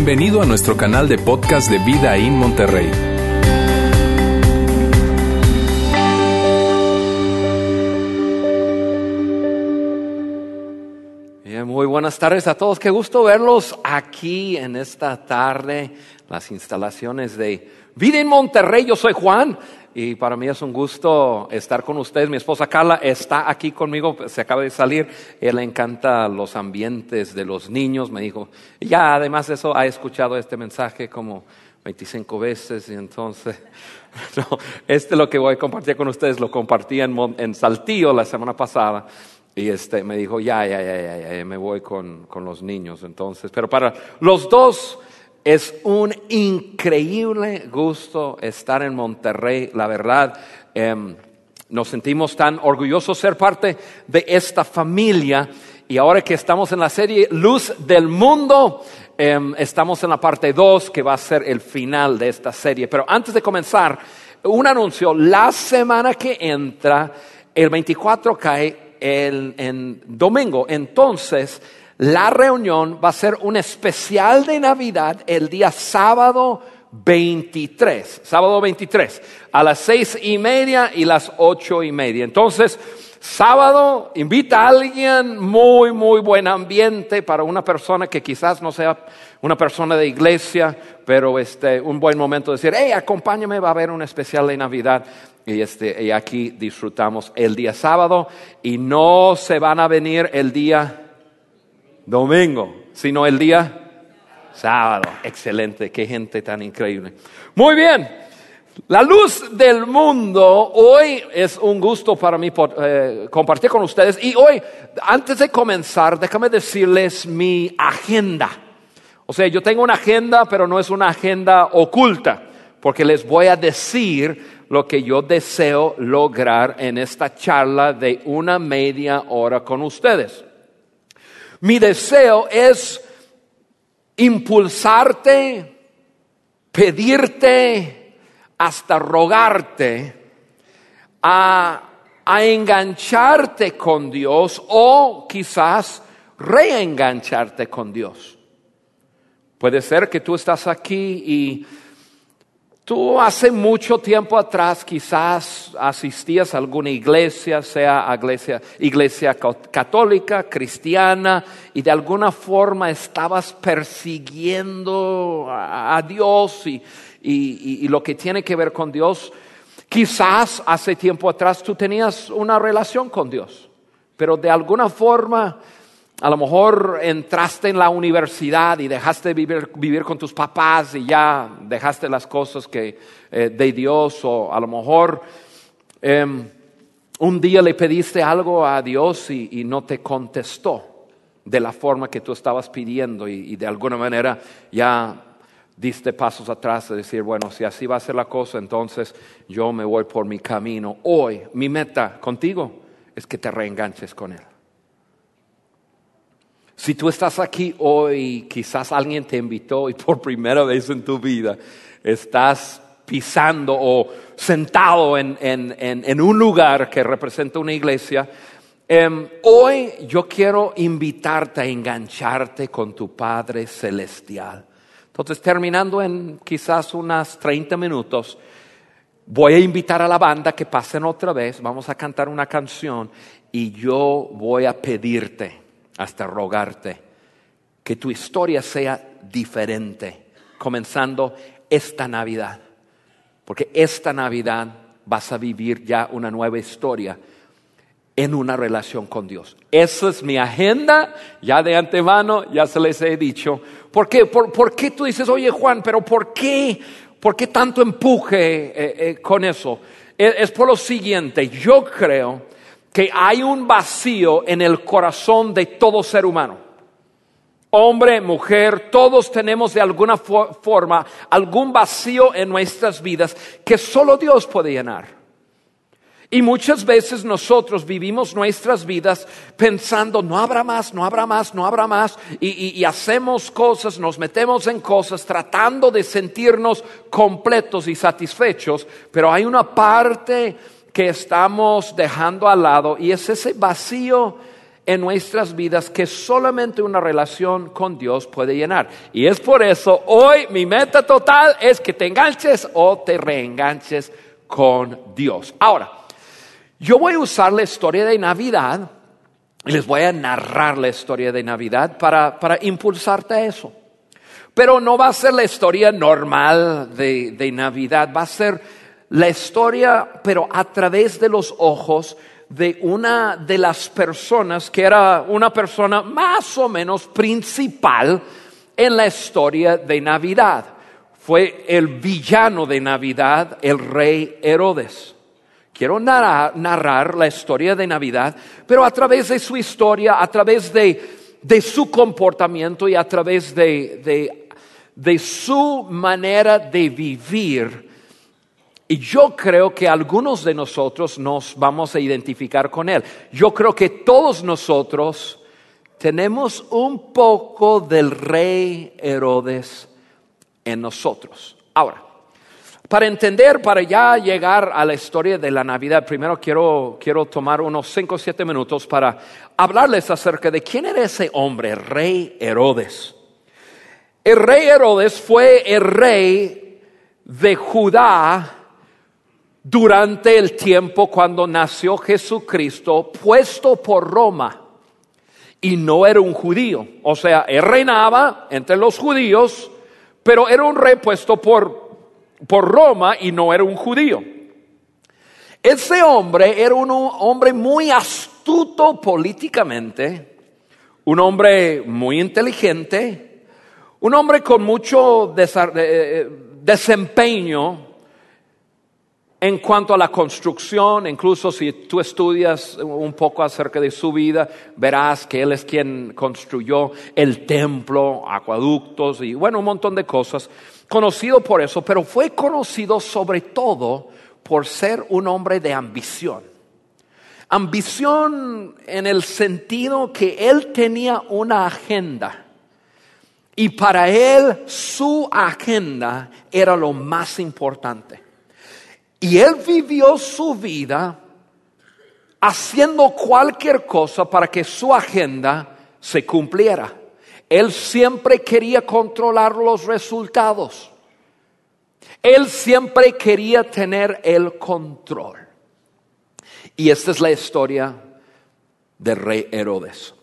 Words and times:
Bienvenido 0.00 0.40
a 0.40 0.46
nuestro 0.46 0.76
canal 0.76 1.08
de 1.08 1.18
podcast 1.18 1.68
de 1.68 1.78
Vida 1.78 2.16
en 2.16 2.36
Monterrey. 2.36 2.88
Bien, 11.42 11.66
muy 11.66 11.84
buenas 11.86 12.16
tardes 12.16 12.46
a 12.46 12.54
todos. 12.54 12.78
Qué 12.78 12.90
gusto 12.90 13.24
verlos 13.24 13.76
aquí 13.82 14.56
en 14.56 14.76
esta 14.76 15.26
tarde, 15.26 15.90
las 16.28 16.48
instalaciones 16.52 17.36
de 17.36 17.68
Vida 17.96 18.20
en 18.20 18.28
Monterrey. 18.28 18.84
Yo 18.84 18.94
soy 18.94 19.12
Juan 19.12 19.58
y 19.94 20.14
para 20.14 20.36
mí 20.36 20.48
es 20.48 20.62
un 20.62 20.72
gusto 20.72 21.48
estar 21.50 21.82
con 21.82 21.96
ustedes. 21.98 22.28
Mi 22.28 22.36
esposa 22.36 22.66
Carla 22.66 22.96
está 23.02 23.50
aquí 23.50 23.72
conmigo, 23.72 24.16
se 24.26 24.40
acaba 24.40 24.62
de 24.62 24.70
salir. 24.70 25.08
Ella 25.40 25.52
le 25.54 25.62
encanta 25.62 26.28
los 26.28 26.56
ambientes 26.56 27.34
de 27.34 27.44
los 27.44 27.70
niños, 27.70 28.10
me 28.10 28.20
dijo. 28.20 28.48
Ya 28.80 29.14
además 29.14 29.46
de 29.48 29.54
eso 29.54 29.76
ha 29.76 29.86
escuchado 29.86 30.36
este 30.36 30.56
mensaje 30.56 31.08
como 31.08 31.44
25 31.84 32.38
veces 32.38 32.88
y 32.88 32.94
entonces, 32.94 33.58
no, 34.36 34.58
este 34.86 35.14
es 35.14 35.18
lo 35.18 35.28
que 35.30 35.38
voy 35.38 35.54
a 35.54 35.58
compartir 35.58 35.96
con 35.96 36.08
ustedes, 36.08 36.38
lo 36.38 36.50
compartí 36.50 37.00
en, 37.00 37.16
en 37.38 37.54
Saltillo 37.54 38.12
la 38.12 38.24
semana 38.24 38.54
pasada 38.54 39.06
y 39.54 39.68
este 39.68 40.04
me 40.04 40.16
dijo, 40.16 40.38
ya, 40.38 40.66
ya, 40.66 40.80
ya, 40.82 41.00
ya, 41.00 41.36
ya, 41.36 41.44
me 41.44 41.56
voy 41.56 41.80
con, 41.80 42.26
con 42.26 42.44
los 42.44 42.62
niños 42.62 43.02
entonces, 43.02 43.50
pero 43.50 43.68
para 43.68 43.94
los 44.20 44.48
dos 44.48 44.98
es 45.48 45.76
un 45.84 46.14
increíble 46.28 47.70
gusto 47.72 48.36
estar 48.38 48.82
en 48.82 48.94
Monterrey, 48.94 49.70
la 49.72 49.86
verdad. 49.86 50.38
em, 50.74 51.16
nos 51.70 51.88
sentimos 51.88 52.36
tan 52.36 52.60
orgullosos 52.62 53.16
ser 53.16 53.38
parte 53.38 53.74
de 54.06 54.26
esta 54.28 54.62
familia 54.62 55.48
y 55.88 55.96
ahora 55.96 56.20
que 56.20 56.34
estamos 56.34 56.70
en 56.72 56.80
la 56.80 56.90
serie 56.90 57.28
Luz 57.30 57.72
del 57.78 58.08
Mundo, 58.08 58.84
em, 59.16 59.54
estamos 59.56 60.04
en 60.04 60.10
la 60.10 60.20
parte 60.20 60.52
2 60.52 60.90
que 60.90 61.00
va 61.00 61.14
a 61.14 61.16
ser 61.16 61.42
el 61.46 61.62
final 61.62 62.18
de 62.18 62.28
esta 62.28 62.52
serie. 62.52 62.86
Pero 62.86 63.06
antes 63.08 63.32
de 63.32 63.40
comenzar, 63.40 63.98
un 64.42 64.66
anuncio, 64.66 65.14
la 65.14 65.50
semana 65.50 66.12
que 66.12 66.36
entra, 66.38 67.10
el 67.54 67.70
24 67.70 68.36
cae 68.36 68.96
el, 69.00 69.54
en 69.56 70.02
domingo, 70.06 70.66
entonces 70.68 71.62
la 71.98 72.30
reunión 72.30 73.00
va 73.02 73.08
a 73.08 73.12
ser 73.12 73.36
un 73.40 73.56
especial 73.56 74.46
de 74.46 74.60
Navidad 74.60 75.20
el 75.26 75.48
día 75.48 75.72
sábado 75.72 76.62
23, 76.92 78.20
sábado 78.22 78.60
23, 78.60 79.20
a 79.50 79.64
las 79.64 79.80
seis 79.80 80.16
y 80.22 80.38
media 80.38 80.92
y 80.94 81.04
las 81.04 81.32
ocho 81.38 81.82
y 81.82 81.90
media. 81.90 82.22
Entonces, 82.22 82.78
sábado, 83.18 84.12
invita 84.14 84.62
a 84.62 84.68
alguien, 84.68 85.38
muy, 85.38 85.92
muy 85.92 86.20
buen 86.20 86.46
ambiente 86.46 87.22
para 87.22 87.42
una 87.42 87.64
persona 87.64 88.06
que 88.06 88.22
quizás 88.22 88.62
no 88.62 88.70
sea 88.70 88.96
una 89.40 89.56
persona 89.56 89.96
de 89.96 90.06
iglesia, 90.06 90.78
pero 91.04 91.36
este, 91.36 91.80
un 91.80 91.98
buen 91.98 92.16
momento 92.16 92.52
de 92.52 92.58
decir, 92.58 92.74
hey, 92.76 92.92
acompáñame, 92.92 93.58
va 93.58 93.68
a 93.68 93.72
haber 93.72 93.90
un 93.90 94.02
especial 94.02 94.46
de 94.46 94.56
Navidad. 94.56 95.04
Y, 95.44 95.60
este, 95.60 96.00
y 96.00 96.12
aquí 96.12 96.50
disfrutamos 96.50 97.32
el 97.34 97.56
día 97.56 97.74
sábado 97.74 98.28
y 98.62 98.78
no 98.78 99.34
se 99.34 99.58
van 99.58 99.80
a 99.80 99.88
venir 99.88 100.30
el 100.32 100.52
día 100.52 101.07
domingo, 102.08 102.74
sino 102.92 103.26
el 103.26 103.38
día 103.38 103.70
sábado. 104.54 105.10
Excelente, 105.22 105.90
qué 105.90 106.06
gente 106.06 106.40
tan 106.40 106.62
increíble. 106.62 107.12
Muy 107.54 107.74
bien, 107.76 108.08
la 108.86 109.02
luz 109.02 109.44
del 109.52 109.86
mundo 109.86 110.44
hoy 110.72 111.22
es 111.34 111.58
un 111.58 111.78
gusto 111.78 112.16
para 112.16 112.38
mí 112.38 112.50
eh, 112.80 113.28
compartir 113.30 113.68
con 113.68 113.82
ustedes. 113.82 114.18
Y 114.22 114.34
hoy, 114.34 114.60
antes 115.02 115.38
de 115.38 115.50
comenzar, 115.50 116.18
déjame 116.18 116.48
decirles 116.48 117.26
mi 117.26 117.74
agenda. 117.76 118.48
O 119.26 119.32
sea, 119.34 119.46
yo 119.46 119.60
tengo 119.60 119.82
una 119.82 119.94
agenda, 119.94 120.46
pero 120.46 120.66
no 120.66 120.78
es 120.78 120.88
una 120.88 121.08
agenda 121.08 121.66
oculta, 121.72 122.42
porque 122.80 123.04
les 123.04 123.26
voy 123.28 123.48
a 123.48 123.56
decir 123.56 124.64
lo 124.70 124.86
que 124.86 125.02
yo 125.02 125.20
deseo 125.20 125.94
lograr 125.98 126.76
en 126.78 126.96
esta 126.96 127.34
charla 127.34 127.92
de 127.92 128.22
una 128.24 128.58
media 128.58 129.24
hora 129.28 129.60
con 129.60 129.82
ustedes. 129.82 130.47
Mi 131.60 131.78
deseo 131.78 132.48
es 132.48 133.00
impulsarte, 134.16 135.76
pedirte, 136.70 137.98
hasta 138.58 138.98
rogarte 138.98 140.14
a, 141.22 141.84
engancharte 142.26 143.72
con 143.72 144.10
Dios 144.10 144.62
o 144.68 145.26
quizás 145.26 146.02
reengancharte 146.38 147.68
con 147.68 147.90
Dios. 147.90 148.38
Puede 149.56 149.80
ser 149.80 150.10
que 150.10 150.20
tú 150.20 150.34
estás 150.34 150.66
aquí 150.66 151.22
y 151.26 151.66
Tú 152.88 153.20
hace 153.20 153.50
mucho 153.50 153.98
tiempo 153.98 154.38
atrás 154.38 154.82
quizás 154.82 155.76
asistías 155.78 156.54
a 156.54 156.56
alguna 156.56 156.88
iglesia, 156.88 157.60
sea 157.60 158.18
iglesia, 158.78 159.36
católica, 159.70 160.44
cristiana, 160.44 161.44
y 161.74 161.82
de 161.82 161.90
alguna 161.90 162.32
forma 162.32 162.88
estabas 162.88 163.52
persiguiendo 163.52 165.48
a, 165.50 166.00
Dios 166.00 166.66
y 166.66 167.86
lo 167.88 168.02
que 168.02 168.14
tiene 168.14 168.42
que 168.42 168.56
ver 168.56 168.72
con 168.72 168.90
Dios. 168.90 169.34
Quizás 169.86 170.62
hace 170.64 170.96
tiempo 170.96 171.28
atrás 171.28 171.62
tú 171.62 171.74
tenías 171.74 172.30
una 172.30 172.58
relación 172.58 173.10
con 173.10 173.28
Dios, 173.28 173.68
pero 174.16 174.38
de 174.38 174.48
alguna 174.48 174.88
forma 174.88 175.58
a 176.20 176.30
lo 176.30 176.36
mejor 176.36 176.98
entraste 177.02 177.68
en 177.68 177.78
la 177.78 177.90
universidad 177.90 178.78
y 178.78 178.88
dejaste 178.88 179.28
de 179.28 179.34
vivir, 179.34 179.70
vivir 179.76 180.02
con 180.02 180.18
tus 180.18 180.32
papás 180.32 180.94
y 180.94 181.06
ya 181.06 181.48
dejaste 181.62 182.08
las 182.08 182.26
cosas 182.26 182.66
que, 182.66 182.98
eh, 183.30 183.50
de 183.50 183.72
Dios 183.72 184.24
o 184.24 184.52
a 184.52 184.58
lo 184.58 184.66
mejor 184.66 185.22
eh, 186.02 186.26
un 187.20 187.40
día 187.40 187.62
le 187.62 187.74
pediste 187.74 188.22
algo 188.22 188.66
a 188.66 188.82
Dios 188.82 189.30
y, 189.30 189.64
no 189.64 189.84
te 189.84 190.00
contestó 190.00 191.06
de 191.44 191.60
la 191.60 191.72
forma 191.72 192.08
que 192.08 192.20
tú 192.20 192.32
estabas 192.32 192.68
pidiendo 192.68 193.26
y 193.26 193.56
de 193.56 193.66
alguna 193.66 193.96
manera 193.96 194.38
ya 194.70 195.24
diste 195.78 196.12
pasos 196.12 196.48
atrás 196.48 196.88
de 196.88 196.96
decir, 196.96 197.22
bueno, 197.22 197.50
si 197.50 197.64
así 197.64 197.86
va 197.86 197.96
a 197.96 198.00
ser 198.00 198.16
la 198.16 198.24
cosa, 198.24 198.58
entonces 198.58 199.14
yo 199.48 199.72
me 199.72 199.84
voy 199.84 200.04
por 200.04 200.26
mi 200.26 200.40
camino. 200.40 200.98
Hoy 201.04 201.42
mi 201.54 201.68
meta 201.68 202.18
contigo 202.20 202.72
es 203.14 203.26
que 203.26 203.38
te 203.38 203.50
reenganches 203.50 204.14
con 204.14 204.32
Él. 204.32 204.57
Si 206.78 206.94
tú 206.94 207.08
estás 207.08 207.40
aquí 207.40 207.74
hoy, 207.78 208.46
quizás 208.48 208.92
alguien 208.92 209.24
te 209.24 209.36
invitó 209.36 209.90
y 209.90 209.94
por 209.94 210.20
primera 210.20 210.62
vez 210.62 210.88
en 210.88 211.02
tu 211.02 211.18
vida 211.18 211.58
estás 212.04 212.80
pisando 213.04 213.76
o 213.76 214.08
sentado 214.36 215.18
en, 215.18 215.36
en, 215.40 215.74
en, 215.76 216.20
un 216.20 216.38
lugar 216.38 216.88
que 216.88 217.02
representa 217.02 217.58
una 217.58 217.72
iglesia, 217.72 218.30
eh, 218.86 219.40
hoy 219.42 219.90
yo 220.06 220.28
quiero 220.28 220.72
invitarte 220.76 221.62
a 221.62 221.64
engancharte 221.64 222.68
con 222.68 222.94
tu 222.94 223.16
Padre 223.16 223.66
Celestial. 223.66 224.64
Entonces, 225.08 225.42
terminando 225.42 226.00
en 226.00 226.38
quizás 226.44 226.94
unas 226.94 227.40
30 227.40 227.76
minutos, 227.76 228.38
voy 229.26 229.54
a 229.54 229.58
invitar 229.58 230.00
a 230.00 230.06
la 230.06 230.16
banda 230.16 230.52
que 230.52 230.64
pasen 230.64 231.04
otra 231.04 231.32
vez, 231.32 231.60
vamos 231.60 231.88
a 231.88 231.96
cantar 231.96 232.28
una 232.28 232.46
canción 232.46 233.10
y 233.50 233.72
yo 233.72 234.30
voy 234.32 234.64
a 234.64 234.80
pedirte 234.80 235.67
hasta 235.98 236.26
rogarte 236.26 237.00
que 237.82 237.96
tu 237.96 238.10
historia 238.10 238.62
sea 238.62 239.00
diferente, 239.30 240.28
comenzando 240.56 241.34
esta 241.68 242.08
Navidad. 242.08 242.60
Porque 243.44 243.70
esta 243.74 244.12
Navidad 244.12 244.68
vas 245.04 245.32
a 245.32 245.38
vivir 245.38 245.84
ya 245.84 246.08
una 246.12 246.30
nueva 246.30 246.58
historia 246.58 247.18
en 248.14 248.34
una 248.34 248.56
relación 248.56 249.06
con 249.06 249.26
Dios. 249.26 249.56
Esa 249.70 250.10
es 250.10 250.22
mi 250.22 250.36
agenda, 250.36 251.14
ya 251.40 251.62
de 251.62 251.76
antemano, 251.76 252.50
ya 252.52 252.66
se 252.66 252.80
les 252.80 253.00
he 253.02 253.16
dicho. 253.16 253.60
¿Por 253.90 254.08
qué? 254.08 254.26
¿Por, 254.26 254.52
por 254.52 254.74
qué 254.74 254.90
tú 254.90 255.04
dices, 255.04 255.28
oye 255.28 255.50
Juan, 255.50 255.82
pero 255.82 256.04
por 256.04 256.32
qué? 256.32 256.80
¿Por 257.18 257.34
qué 257.34 257.46
tanto 257.48 257.80
empuje 257.80 258.66
eh, 258.66 258.94
eh, 259.08 259.18
con 259.20 259.44
eso? 259.44 259.80
Es, 260.16 260.34
es 260.38 260.50
por 260.50 260.68
lo 260.68 260.76
siguiente, 260.76 261.48
yo 261.48 261.84
creo 261.84 262.42
que 262.98 263.10
hay 263.14 263.44
un 263.44 263.68
vacío 263.68 264.42
en 264.44 264.60
el 264.60 264.82
corazón 264.84 265.54
de 265.54 265.66
todo 265.66 266.02
ser 266.02 266.26
humano. 266.26 266.58
Hombre, 267.70 268.20
mujer, 268.20 268.90
todos 268.90 269.30
tenemos 269.30 269.72
de 269.72 269.80
alguna 269.80 270.16
for 270.16 270.58
forma 270.60 271.06
algún 271.30 271.72
vacío 271.72 272.34
en 272.34 272.48
nuestras 272.48 273.00
vidas 273.00 273.36
que 273.64 273.78
solo 273.78 274.16
Dios 274.16 274.48
puede 274.48 274.72
llenar. 274.72 275.06
Y 276.28 276.42
muchas 276.42 276.84
veces 276.84 277.24
nosotros 277.24 277.86
vivimos 277.86 278.34
nuestras 278.34 278.84
vidas 278.84 279.28
pensando, 279.56 280.20
no 280.20 280.36
habrá 280.36 280.64
más, 280.64 280.92
no 280.92 281.04
habrá 281.04 281.24
más, 281.24 281.54
no 281.54 281.64
habrá 281.64 281.86
más, 281.86 282.18
y, 282.40 282.80
y, 282.80 282.84
hacemos 282.84 283.52
cosas, 283.52 284.00
nos 284.00 284.18
metemos 284.18 284.66
en 284.66 284.80
cosas 284.80 285.24
tratando 285.24 285.92
de 285.92 286.02
sentirnos 286.02 286.82
completos 287.10 287.86
y 287.86 287.94
satisfechos, 287.94 288.88
pero 289.12 289.32
hay 289.32 289.44
una 289.44 289.72
parte 289.72 290.56
que 290.98 291.10
estamos 291.10 291.94
dejando 291.94 292.48
al 292.48 292.60
lado 292.60 292.96
y 292.98 293.12
es 293.12 293.28
ese 293.28 293.52
vacío 293.52 294.36
en 294.84 295.00
nuestras 295.00 295.54
vidas 295.54 295.90
que 295.90 296.06
solamente 296.06 296.82
una 296.82 296.98
relación 296.98 297.70
con 297.70 297.96
Dios 297.96 298.26
puede 298.26 298.56
llenar. 298.56 298.88
Y 299.12 299.28
es 299.28 299.38
por 299.38 299.62
eso 299.62 300.02
hoy 300.06 300.48
mi 300.50 300.66
meta 300.66 301.06
total 301.06 301.54
es 301.60 301.80
que 301.80 301.92
te 301.92 302.06
enganches 302.06 302.68
o 302.74 302.98
te 302.98 303.16
reenganches 303.16 304.10
con 304.48 305.14
Dios. 305.14 305.54
Ahora, 305.60 305.88
yo 306.80 306.98
voy 306.98 307.12
a 307.12 307.20
usar 307.20 307.52
la 307.52 307.62
historia 307.62 308.04
de 308.04 308.18
Navidad 308.18 308.90
y 309.66 309.70
les 309.70 309.86
voy 309.86 310.02
a 310.02 310.10
narrar 310.10 310.78
la 310.78 310.88
historia 310.88 311.30
de 311.30 311.44
Navidad 311.44 311.96
para, 311.96 312.40
para 312.40 312.58
impulsarte 312.60 313.34
a 313.34 313.44
eso. 313.44 313.72
Pero 314.52 314.80
no 314.80 314.98
va 314.98 315.06
a 315.06 315.12
ser 315.12 315.32
la 315.32 315.44
historia 315.44 315.92
normal 315.92 316.96
de, 316.96 317.30
de 317.38 317.52
Navidad, 317.52 318.12
va 318.12 318.22
a 318.22 318.26
ser 318.26 318.87
la 319.10 319.28
historia, 319.28 320.08
pero 320.22 320.48
a 320.50 320.64
través 320.64 321.18
de 321.18 321.28
los 321.28 321.54
ojos 321.58 322.16
de 322.48 322.78
una 322.82 323.36
de 323.36 323.58
las 323.58 323.88
personas 323.88 324.70
que 324.70 324.82
era 324.82 325.24
una 325.26 325.52
persona 325.52 326.02
más 326.02 326.56
o 326.58 326.68
menos 326.68 327.06
principal 327.06 328.20
en 328.76 328.96
la 328.96 329.06
historia 329.06 329.76
de 329.76 330.00
Navidad. 330.00 330.64
Fue 331.18 331.64
el 331.68 331.88
villano 331.88 332.64
de 332.64 332.80
Navidad, 332.80 333.58
el 333.60 333.78
rey 333.78 334.38
Herodes. 334.42 335.14
Quiero 335.72 336.00
narrar, 336.00 337.14
la 337.14 337.26
historia 337.26 337.76
de 337.76 337.86
Navidad, 337.86 338.34
pero 338.66 338.84
a 338.84 338.90
través 338.90 339.28
de 339.28 339.38
su 339.38 339.56
historia, 339.56 340.20
a 340.20 340.26
través 340.26 340.72
de, 340.72 341.60
su 341.60 341.90
comportamiento 341.90 342.88
y 342.88 342.96
a 342.96 343.06
través 343.06 343.54
de, 343.54 344.48
de 344.96 345.18
su 345.18 345.86
manera 345.88 346.58
de 346.58 346.88
vivir 346.88 347.87
y 348.90 348.98
yo 348.98 349.36
creo 349.36 349.74
que 349.74 349.86
algunos 349.86 350.42
de 350.42 350.54
nosotros 350.54 351.18
nos 351.18 351.54
vamos 351.54 351.94
a 351.94 352.00
identificar 352.00 352.70
con 352.70 352.88
él. 352.88 353.04
Yo 353.30 353.52
creo 353.52 353.74
que 353.74 353.90
todos 353.90 354.42
nosotros 354.42 355.40
tenemos 355.98 356.64
un 356.70 357.12
poco 357.12 357.80
del 357.80 358.10
rey 358.10 358.94
Herodes 358.96 359.90
en 360.64 360.80
nosotros. 360.80 361.54
Ahora, 361.74 362.02
para 362.88 363.06
entender, 363.06 363.60
para 363.60 363.82
ya 363.82 364.16
llegar 364.16 364.72
a 364.74 364.82
la 364.86 364.94
historia 364.94 365.36
de 365.36 365.50
la 365.50 365.62
Navidad, 365.62 366.06
primero 366.06 366.40
quiero, 366.40 366.96
quiero 366.98 367.26
tomar 367.26 367.60
unos 367.60 367.92
5 367.92 368.14
o 368.14 368.18
7 368.18 368.42
minutos 368.46 368.86
para 368.86 369.18
hablarles 369.54 370.10
acerca 370.10 370.50
de 370.50 370.62
quién 370.62 370.86
era 370.86 371.02
ese 371.02 371.28
hombre, 371.34 371.72
el 371.72 371.84
rey 371.84 372.38
Herodes. 372.40 373.14
El 374.24 374.36
rey 374.36 374.66
Herodes 374.66 375.20
fue 375.20 375.70
el 375.70 375.82
rey 375.82 376.80
de 377.26 377.54
Judá 377.54 378.57
durante 379.70 380.38
el 380.38 380.56
tiempo 380.56 381.08
cuando 381.08 381.46
nació 381.46 381.98
Jesucristo, 381.98 383.12
puesto 383.12 383.76
por 383.76 384.10
Roma. 384.10 384.62
Y 385.60 385.76
no 385.76 386.06
era 386.06 386.20
un 386.20 386.32
judío. 386.32 386.86
O 387.02 387.14
sea, 387.14 387.42
él 387.42 387.62
reinaba 387.62 388.46
entre 388.50 388.76
los 388.76 388.96
judíos, 388.96 389.70
pero 390.22 390.48
era 390.48 390.64
un 390.64 390.76
rey 390.76 390.96
puesto 390.96 391.36
por, 391.36 391.96
por 392.46 392.66
Roma 392.66 393.16
y 393.20 393.30
no 393.32 393.52
era 393.52 393.64
un 393.64 393.74
judío. 393.74 394.22
Ese 395.62 396.02
hombre 396.02 396.62
era 396.62 396.74
un 396.74 396.88
hombre 396.90 397.52
muy 397.52 397.90
astuto 397.90 399.00
políticamente, 399.00 400.36
un 401.04 401.18
hombre 401.18 401.82
muy 401.82 402.20
inteligente, 402.20 403.44
un 404.00 404.14
hombre 404.14 404.40
con 404.40 404.62
mucho 404.62 405.34
eh, 405.36 406.28
desempeño 406.62 407.87
en 409.40 409.58
cuanto 409.58 409.94
a 409.94 409.98
la 409.98 410.08
construcción, 410.08 411.06
incluso 411.06 411.52
si 411.52 411.72
tú 411.72 412.00
estudias 412.00 412.76
un 412.76 413.12
poco 413.12 413.44
acerca 413.44 413.80
de 413.80 413.92
su 413.92 414.12
vida, 414.12 414.48
verás 414.76 415.28
que 415.28 415.42
él 415.42 415.52
es 415.52 415.64
quien 415.64 416.12
construyó 416.14 416.90
el 417.14 417.46
templo, 417.46 418.28
acueductos 418.28 419.20
y 419.20 419.34
bueno, 419.34 419.60
un 419.60 419.64
montón 419.64 419.94
de 419.94 420.04
cosas. 420.04 420.50
Conocido 420.88 421.40
por 421.40 421.62
eso, 421.62 421.82
pero 421.82 422.02
fue 422.02 422.30
conocido 422.30 422.98
sobre 422.98 423.40
todo 423.42 424.08
por 424.42 424.66
ser 424.66 425.06
un 425.08 425.28
hombre 425.28 425.60
de 425.60 425.72
ambición. 425.72 426.42
Ambición 427.48 428.74
en 428.86 429.06
el 429.06 429.22
sentido 429.22 430.12
que 430.12 430.48
él 430.50 430.72
tenía 430.72 431.22
una 431.28 431.66
agenda. 431.66 432.44
Y 433.54 433.68
para 433.70 434.08
él 434.08 434.64
su 434.66 435.28
agenda 435.30 436.30
era 436.50 436.76
lo 436.76 436.92
más 436.92 437.38
importante. 437.38 438.27
Y 439.20 439.38
él 439.38 439.56
vivió 439.66 440.16
su 440.16 440.54
vida 440.54 441.18
haciendo 442.40 443.10
cualquier 443.10 443.84
cosa 443.84 444.24
para 444.24 444.46
que 444.46 444.62
su 444.62 444.94
agenda 444.94 445.76
se 446.00 446.24
cumpliera. 446.24 446.92
Él 447.48 447.72
siempre 447.72 448.40
quería 448.40 448.84
controlar 448.86 449.56
los 449.56 449.84
resultados. 449.84 450.90
Él 452.22 452.48
siempre 452.48 453.12
quería 453.12 453.64
tener 453.64 454.20
el 454.22 454.58
control. 454.58 455.38
Y 456.76 456.90
esta 456.90 457.10
es 457.10 457.20
la 457.20 457.30
historia 457.30 457.94
del 458.98 459.16
rey 459.16 459.48
Herodes. 459.50 460.14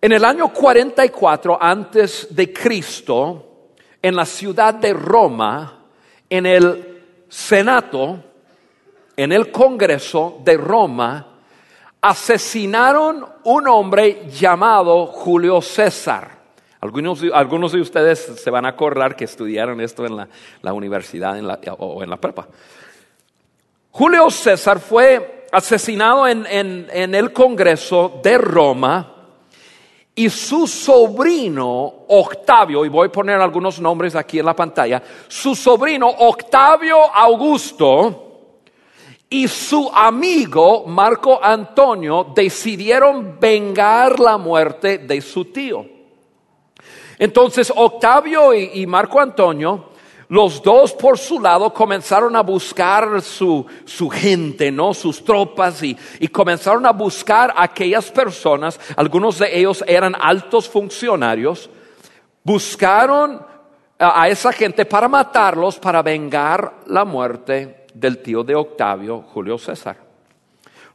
En 0.00 0.12
el 0.12 0.24
año 0.24 0.52
44 0.52 1.58
antes 1.60 2.28
de 2.30 2.52
Cristo, 2.52 3.70
en 4.02 4.14
la 4.14 4.26
ciudad 4.26 4.74
de 4.74 4.92
Roma, 4.92 5.86
en 6.28 6.46
el 6.46 6.93
Senato, 7.34 8.22
en 9.16 9.32
el 9.32 9.50
Congreso 9.50 10.40
de 10.44 10.56
Roma, 10.56 11.26
asesinaron 12.00 13.26
un 13.42 13.66
hombre 13.66 14.28
llamado 14.30 15.06
Julio 15.06 15.60
César. 15.60 16.30
Algunos, 16.80 17.24
algunos 17.34 17.72
de 17.72 17.80
ustedes 17.80 18.20
se 18.20 18.50
van 18.50 18.64
a 18.66 18.68
acordar 18.68 19.16
que 19.16 19.24
estudiaron 19.24 19.80
esto 19.80 20.06
en 20.06 20.16
la, 20.16 20.72
universidad 20.72 21.36
o 21.76 22.04
en 22.04 22.10
la 22.10 22.18
prepa. 22.18 22.46
Julio 23.90 24.30
César 24.30 24.78
fue 24.78 25.46
asesinado 25.50 26.28
en, 26.28 26.46
en 26.48 27.14
el 27.16 27.32
Congreso 27.32 28.20
de 28.22 28.38
Roma 28.38 29.13
y 30.14 30.30
su 30.30 30.66
sobrino 30.66 31.92
Octavio, 32.08 32.84
y 32.84 32.88
voy 32.88 33.08
a 33.08 33.12
poner 33.12 33.40
algunos 33.40 33.80
nombres 33.80 34.14
aquí 34.14 34.38
en 34.38 34.46
la 34.46 34.54
pantalla, 34.54 35.02
su 35.28 35.54
sobrino 35.54 36.08
Octavio 36.08 36.96
Augusto 37.14 38.24
y 39.28 39.48
su 39.48 39.90
amigo 39.92 40.86
Marco 40.86 41.42
Antonio 41.42 42.28
decidieron 42.34 43.38
vengar 43.40 44.20
la 44.20 44.38
muerte 44.38 44.98
de 44.98 45.20
su 45.20 45.46
tío. 45.46 45.84
Entonces 47.18 47.72
Octavio 47.74 48.54
y, 48.54 48.86
Marco 48.86 49.20
Antonio 49.20 49.90
los 50.28 50.62
dos 50.62 50.92
por 50.92 51.18
su 51.18 51.40
lado 51.40 51.72
comenzaron 51.72 52.34
a 52.36 52.42
buscar 52.42 53.20
su, 53.20 53.66
gente, 54.12 54.70
¿no? 54.70 54.94
Sus 54.94 55.24
tropas 55.24 55.82
y, 55.82 55.96
y, 56.20 56.28
comenzaron 56.28 56.86
a 56.86 56.92
buscar 56.92 57.52
a 57.56 57.64
aquellas 57.64 58.10
personas, 58.10 58.80
algunos 58.96 59.38
de 59.38 59.58
ellos 59.58 59.84
eran 59.86 60.14
altos 60.18 60.68
funcionarios, 60.68 61.68
buscaron 62.42 63.44
a, 63.98 64.22
a 64.22 64.28
esa 64.28 64.52
gente 64.52 64.84
para 64.84 65.08
matarlos, 65.08 65.78
para 65.78 66.02
vengar 66.02 66.80
la 66.86 67.04
muerte 67.04 67.86
del 67.94 68.18
tío 68.18 68.42
de 68.42 68.54
Octavio, 68.54 69.22
Julio 69.32 69.58
César. 69.58 69.96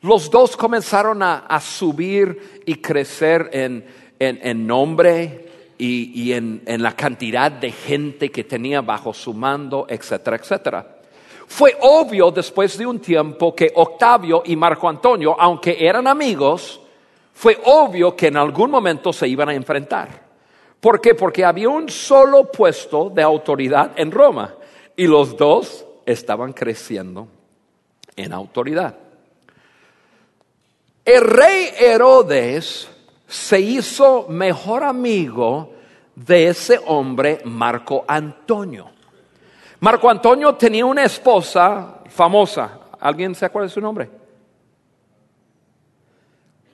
Los 0.01 0.29
dos 0.31 0.55
comenzaron 0.55 1.21
a, 1.21 1.39
a 1.39 1.59
subir 1.59 2.61
y 2.65 2.75
crecer 2.75 3.49
en, 3.51 3.85
en, 4.17 4.39
en 4.41 4.65
nombre, 4.65 5.48
y, 5.81 6.33
en, 6.33 6.61
la 6.65 6.93
cantidad 6.93 7.49
de 7.49 7.71
gente 7.71 8.29
que 8.29 8.43
tenía 8.43 8.81
bajo 8.81 9.13
su 9.13 9.33
mando, 9.33 9.85
etcétera, 9.87 10.35
etcétera. 10.35 10.97
Fue 11.47 11.75
obvio 11.81 12.29
después 12.31 12.77
de 12.77 12.85
un 12.85 12.99
tiempo 12.99 13.55
que 13.55 13.71
Octavio 13.73 14.43
y 14.45 14.55
Marco 14.55 14.89
Antonio, 14.89 15.35
aunque 15.39 15.77
eran 15.79 16.05
amigos, 16.05 16.81
fue 17.33 17.57
obvio 17.63 18.15
que 18.15 18.27
en 18.27 18.37
algún 18.37 18.69
momento 18.69 19.13
se 19.13 19.27
iban 19.27 19.49
a 19.49 19.53
enfrentar. 19.53 20.27
¿Por 20.81 20.99
qué? 20.99 21.15
Porque 21.15 21.45
había 21.45 21.69
un 21.69 21.89
solo 21.89 22.51
puesto 22.51 23.09
de 23.09 23.23
autoridad 23.23 23.93
en 23.95 24.11
Roma 24.11 24.53
y 24.95 25.07
los 25.07 25.35
dos 25.37 25.85
estaban 26.05 26.51
creciendo 26.51 27.27
en 28.15 28.33
autoridad. 28.33 28.95
El 31.05 31.21
rey 31.21 31.69
Herodes 31.79 32.89
se 33.29 33.59
hizo 33.59 34.25
mejor 34.27 34.83
amigo 34.83 35.71
de 36.15 36.47
ese 36.47 36.79
hombre 36.87 37.41
Marco 37.45 38.03
Antonio. 38.07 38.89
Marco 39.81 40.09
Antonio 40.09 40.55
tenía 40.55 40.83
una 40.83 41.03
esposa 41.03 41.99
famosa. 42.09 42.79
¿Alguien 42.99 43.35
se 43.35 43.45
acuerda 43.45 43.67
de 43.67 43.73
su 43.73 43.81
nombre? 43.81 44.09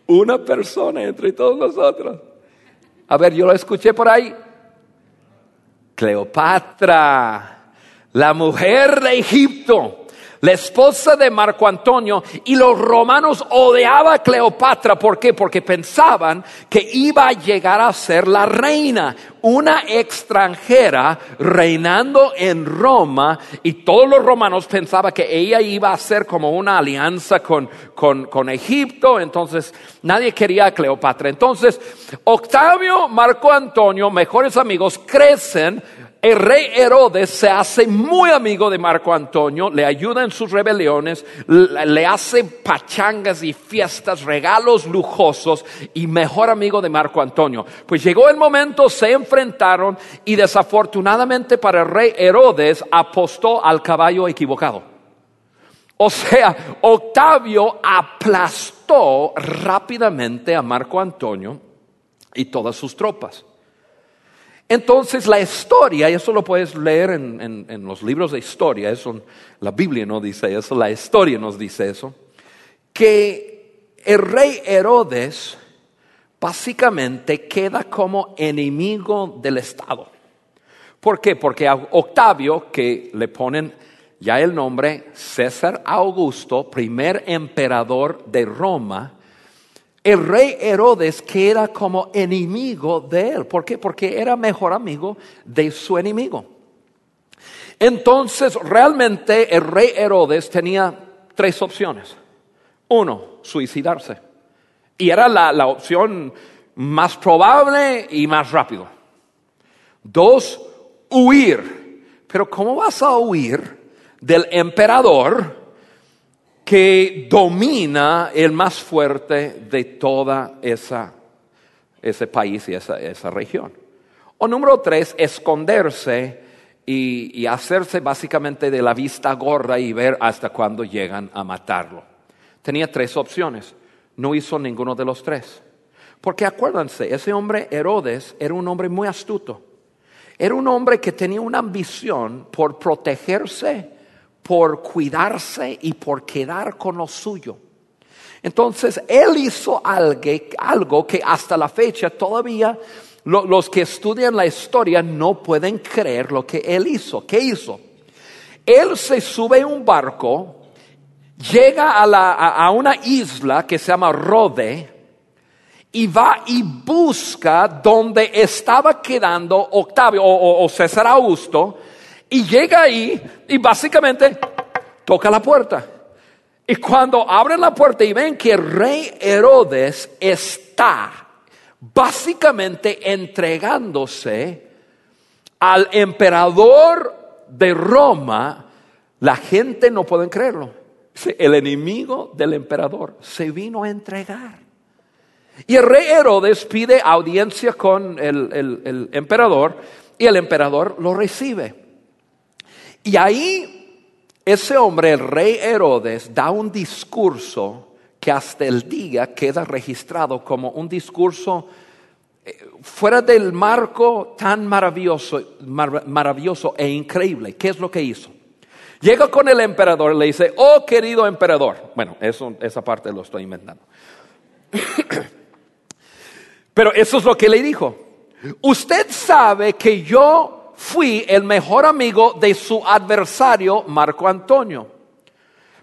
Una 0.08 0.38
persona 0.38 1.04
entre 1.04 1.34
todos 1.34 1.58
nosotros. 1.58 2.22
A 3.10 3.18
ver, 3.18 3.34
yo 3.34 3.46
lo 3.46 3.52
escuché 3.52 3.94
por 3.94 4.08
ahí. 4.08 4.34
Cleopatra, 5.94 7.74
la 8.14 8.34
mujer 8.34 9.02
de 9.02 9.20
Egipto, 9.20 10.05
la 10.46 10.52
esposa 10.52 11.16
de 11.16 11.32
Marco 11.32 11.68
Antonio, 11.68 12.24
y 12.44 12.56
los 12.56 12.78
romanos 12.78 13.44
odiaban 13.50 14.14
a 14.14 14.20
Cleopatra. 14.20 14.96
¿Por 14.96 15.18
qué? 15.18 15.34
Porque 15.34 15.64
pensaban 15.64 16.44
que 16.70 16.88
iba 16.94 17.28
a 17.28 17.32
llegar 17.32 17.82
a 17.82 17.92
ser 17.92 18.28
la 18.28 18.46
reina, 18.46 19.16
una 19.42 19.86
extranjera 19.88 21.18
reinando 21.40 22.34
en 22.38 22.64
Roma, 22.64 23.40
y 23.64 23.74
todos 23.74 24.08
los 24.08 24.24
romanos 24.24 24.68
pensaban 24.68 25.14
que 25.14 25.36
ella 25.36 25.60
iba 25.62 25.92
a 25.92 25.98
ser 25.98 26.28
como 26.28 26.52
una 26.52 26.78
alianza 26.78 27.40
con, 27.40 27.68
con, 27.96 28.26
con 28.26 28.48
Egipto, 28.50 29.20
entonces 29.20 29.74
nadie 30.04 30.32
quería 30.32 30.68
a 30.68 30.72
Cleopatra. 30.72 31.28
Entonces, 31.28 31.82
Octavio, 32.24 33.08
Marco 33.08 33.52
Antonio, 33.52 34.12
mejores 34.12 34.56
amigos, 34.58 35.00
crecen 35.08 35.82
el 36.26 36.38
rey 36.38 36.72
Herodes 36.74 37.30
se 37.30 37.48
hace 37.48 37.86
muy 37.86 38.32
amigo 38.32 38.72
de 38.72 38.80
Marco 38.80 39.14
Antonio, 39.14 39.70
le 39.70 39.86
ayuda 39.86 40.24
en 40.24 40.32
sus 40.32 40.50
rebeliones, 40.50 41.24
le 41.46 42.04
hace 42.04 42.44
pachangas 42.44 43.44
y 43.44 43.54
fiestas, 43.54 44.24
regalos 44.24 44.88
lujosos 44.88 45.64
y 45.94 46.08
mejor 46.08 46.50
amigo 46.50 46.82
de 46.82 46.90
Marco 46.90 47.22
Antonio. 47.22 47.64
Pues 47.86 48.04
llegó 48.04 48.28
el 48.28 48.38
momento, 48.38 48.90
se 48.90 49.12
enfrentaron 49.12 50.00
y 50.26 50.36
desafortunadamente 50.36 51.60
para 51.60 51.84
el 51.84 51.90
rey 51.90 52.14
Herodes 52.18 52.84
apostó 52.92 53.64
al 53.64 53.84
caballo 53.84 54.28
equivocado. 54.28 54.82
O 55.98 56.10
sea, 56.10 56.78
Octavio 56.82 57.82
aplastó 57.84 59.32
rápidamente 59.36 60.56
a 60.56 60.64
Marco 60.64 61.00
Antonio 61.00 61.62
y 62.34 62.46
todas 62.46 62.76
sus 62.76 62.96
tropas. 62.96 63.46
Entonces 64.68 65.28
la 65.28 65.40
historia, 65.40 66.10
y 66.10 66.14
eso 66.14 66.32
lo 66.32 66.44
puedes 66.44 66.76
leer 66.76 67.12
en, 67.12 67.86
los 67.86 68.02
libros 68.02 68.32
de 68.32 68.40
historia, 68.40 68.90
eso, 68.90 69.22
la 69.60 69.72
Biblia 69.72 70.06
no 70.06 70.20
dice 70.20 70.56
eso, 70.56 70.74
la 70.76 70.90
historia 70.90 71.38
nos 71.38 71.58
dice 71.58 71.90
eso, 71.90 72.16
que 72.92 73.94
el 74.04 74.20
rey 74.20 74.62
Herodes 74.66 75.58
básicamente 76.40 77.48
queda 77.48 77.84
como 77.84 78.34
enemigo 78.38 79.40
del 79.42 79.58
Estado. 79.58 80.10
¿Por 81.00 81.22
qué? 81.22 81.36
Porque 81.36 81.68
a 81.68 81.76
Octavio, 81.76 82.72
que 82.72 83.12
le 83.14 83.28
ponen 83.28 83.74
ya 84.20 84.40
el 84.40 84.56
nombre 84.56 85.10
César 85.14 85.84
Augusto, 85.86 86.70
primer 86.72 87.24
emperador 87.28 88.26
de 88.26 88.46
Roma, 88.46 89.15
el 90.06 90.24
rey 90.24 90.56
Herodes 90.60 91.24
queda 91.24 91.70
como 91.70 92.12
enemigo 92.14 93.02
de 93.02 93.30
él. 93.30 93.48
¿Por 93.48 93.66
qué? 93.66 93.80
Porque 93.80 94.22
era 94.22 94.36
mejor 94.36 94.72
amigo 94.72 95.18
de 95.44 95.72
su 95.72 95.98
enemigo. 95.98 96.46
Entonces, 97.80 98.54
realmente 98.54 99.54
el 99.54 99.64
rey 99.64 99.94
Herodes 99.96 100.48
tenía 100.52 100.94
tres 101.34 101.60
opciones. 101.60 102.16
Uno, 102.88 103.40
suicidarse. 103.42 104.20
Y 104.96 105.10
era 105.10 105.28
la, 105.28 105.52
la 105.52 105.66
opción 105.66 106.32
más 106.76 107.18
probable 107.18 108.06
y 108.12 108.28
más 108.28 108.52
rápido. 108.52 108.88
Dos, 110.04 110.62
huir. 111.10 112.26
Pero 112.28 112.48
¿cómo 112.48 112.76
vas 112.76 113.02
a 113.02 113.18
huir 113.18 113.90
del 114.22 114.46
emperador? 114.52 115.65
Que 116.66 117.28
domina 117.30 118.32
el 118.34 118.52
más 118.52 118.80
fuerte 118.82 119.68
de 119.70 119.84
toda 119.84 120.56
esa, 120.64 121.14
ese 122.02 122.26
país 122.26 122.68
y 122.68 122.74
esa, 122.74 123.00
esa 123.00 123.30
región. 123.30 123.72
O 124.40 124.48
número 124.48 124.80
tres, 124.80 125.14
esconderse 125.18 126.44
y, 126.86 127.40
y, 127.40 127.46
hacerse 127.46 128.00
básicamente 128.00 128.72
de 128.72 128.82
la 128.82 128.96
vista 128.96 129.32
gorda 129.34 129.78
y 129.78 129.94
ver 129.94 130.18
hasta 130.20 130.50
cuándo 130.50 130.84
llegan 130.84 131.30
a 131.34 131.44
matarlo. 131.44 132.04
Tenía 132.64 132.92
tres 132.92 133.16
opciones, 133.16 133.76
no 134.18 134.34
hizo 134.34 134.58
ninguno 134.58 134.96
de 134.96 135.06
los 135.06 135.22
tres. 135.22 135.62
Porque 136.20 136.46
acuérdense, 136.46 137.14
ese 137.14 137.32
hombre 137.32 137.68
Herodes 137.70 138.36
era 138.40 138.56
un 138.56 138.68
hombre 138.68 138.90
muy 138.90 139.08
astuto. 139.08 139.62
Era 140.38 140.56
un 140.56 140.68
hombre 140.68 141.00
que 141.00 141.12
tenía 141.12 141.42
una 141.42 141.60
ambición 141.60 142.48
por 142.52 142.80
protegerse 142.80 143.95
por 144.48 144.84
cuidarse 144.84 145.80
y 145.82 145.94
por 145.94 146.24
quedar 146.24 146.78
con 146.78 146.98
lo 146.98 147.08
suyo. 147.08 147.58
Entonces, 148.44 149.02
él 149.08 149.38
hizo 149.38 149.82
algo, 149.84 151.08
que 151.08 151.20
hasta 151.26 151.58
la 151.58 151.68
fecha 151.68 152.12
todavía 152.12 152.78
los 153.24 153.72
que 153.72 153.82
estudian 153.82 154.36
la 154.36 154.46
historia 154.46 155.02
no 155.02 155.42
pueden 155.42 155.80
creer 155.80 156.32
lo 156.32 156.46
que 156.46 156.60
él 156.60 156.86
hizo. 156.86 157.26
¿Qué 157.26 157.40
hizo? 157.40 157.80
Él 158.64 158.96
se 158.96 159.20
sube 159.20 159.62
a 159.62 159.68
un 159.68 159.84
barco, 159.84 160.58
llega 161.52 161.94
a, 162.04 162.70
una 162.70 162.98
isla 163.04 163.66
que 163.66 163.80
se 163.80 163.88
llama 163.88 164.12
Rode, 164.12 164.94
y 165.92 166.06
va 166.06 166.44
y 166.46 166.62
busca 166.62 167.68
donde 167.68 168.30
estaba 168.32 169.02
quedando 169.02 169.58
Octavio 169.58 170.22
o 170.24 170.70
César 170.70 171.08
Augusto, 171.08 171.80
y 172.36 172.44
llega 172.44 172.82
ahí 172.82 173.22
y 173.48 173.58
básicamente 173.60 174.38
toca 175.06 175.32
la 175.32 175.42
puerta. 175.42 175.86
Y 176.68 176.76
cuando 176.76 177.30
abren 177.30 177.62
la 177.62 177.74
puerta 177.74 178.04
y 178.04 178.12
ven 178.12 178.36
que 178.36 178.52
el 178.52 178.72
rey 178.72 179.14
Herodes 179.22 180.18
está 180.20 181.14
básicamente 181.80 183.10
entregándose 183.10 184.68
al 185.60 185.88
emperador 185.94 187.46
de 187.48 187.74
Roma, 187.74 188.66
la 189.22 189.38
gente 189.38 189.90
no 189.90 190.04
puede 190.04 190.28
creerlo. 190.28 190.72
El 191.38 191.56
enemigo 191.56 192.34
del 192.36 192.52
emperador 192.52 193.16
se 193.22 193.50
vino 193.52 193.86
a 193.86 193.90
entregar. 193.90 194.60
Y 195.68 195.78
el 195.78 195.84
rey 195.84 196.08
Herodes 196.08 196.66
pide 196.66 197.02
audiencia 197.02 197.72
con 197.72 198.20
el, 198.20 198.52
el 198.52 199.10
emperador 199.14 199.78
y 200.18 200.26
el 200.26 200.36
emperador 200.36 200.98
lo 201.00 201.14
recibe. 201.14 201.85
Y 203.06 203.18
ahí 203.18 204.12
ese 204.44 204.78
hombre, 204.78 205.12
el 205.12 205.20
rey 205.20 205.58
Herodes, 205.62 206.34
da 206.34 206.50
un 206.50 206.72
discurso 206.72 207.94
que 208.20 208.32
hasta 208.32 208.66
el 208.66 208.90
día 208.90 209.34
queda 209.34 209.64
registrado 209.64 210.44
como 210.44 210.72
un 210.72 210.90
discurso 210.90 211.68
eh, 212.44 212.68
fuera 212.82 213.22
del 213.22 213.54
marco 213.54 214.36
tan 214.38 214.66
maravilloso, 214.66 215.58
maravilloso 215.62 216.74
e 216.78 216.90
increíble. 216.90 217.56
¿Qué 217.56 217.70
es 217.70 217.80
lo 217.80 217.92
que 217.92 218.02
hizo? 218.02 218.32
Llega 219.02 219.30
con 219.30 219.48
el 219.50 219.60
emperador 219.60 220.16
y 220.16 220.18
le 220.18 220.26
dice, 220.26 220.54
oh 220.58 220.84
querido 220.84 221.28
emperador, 221.28 221.92
bueno, 221.96 222.18
eso, 222.20 222.56
esa 222.60 222.84
parte 222.84 223.12
lo 223.12 223.22
estoy 223.22 223.44
inventando. 223.44 223.84
Pero 226.74 226.92
eso 226.92 227.20
es 227.20 227.24
lo 227.24 227.38
que 227.38 227.50
le 227.50 227.62
dijo. 227.62 227.96
Usted 228.62 229.12
sabe 229.12 229.74
que 229.74 230.02
yo 230.02 230.55
fui 230.76 231.26
el 231.28 231.44
mejor 231.44 231.86
amigo 231.86 232.34
de 232.40 232.54
su 232.54 232.86
adversario 232.86 233.84
Marco 233.84 234.28
Antonio. 234.28 234.88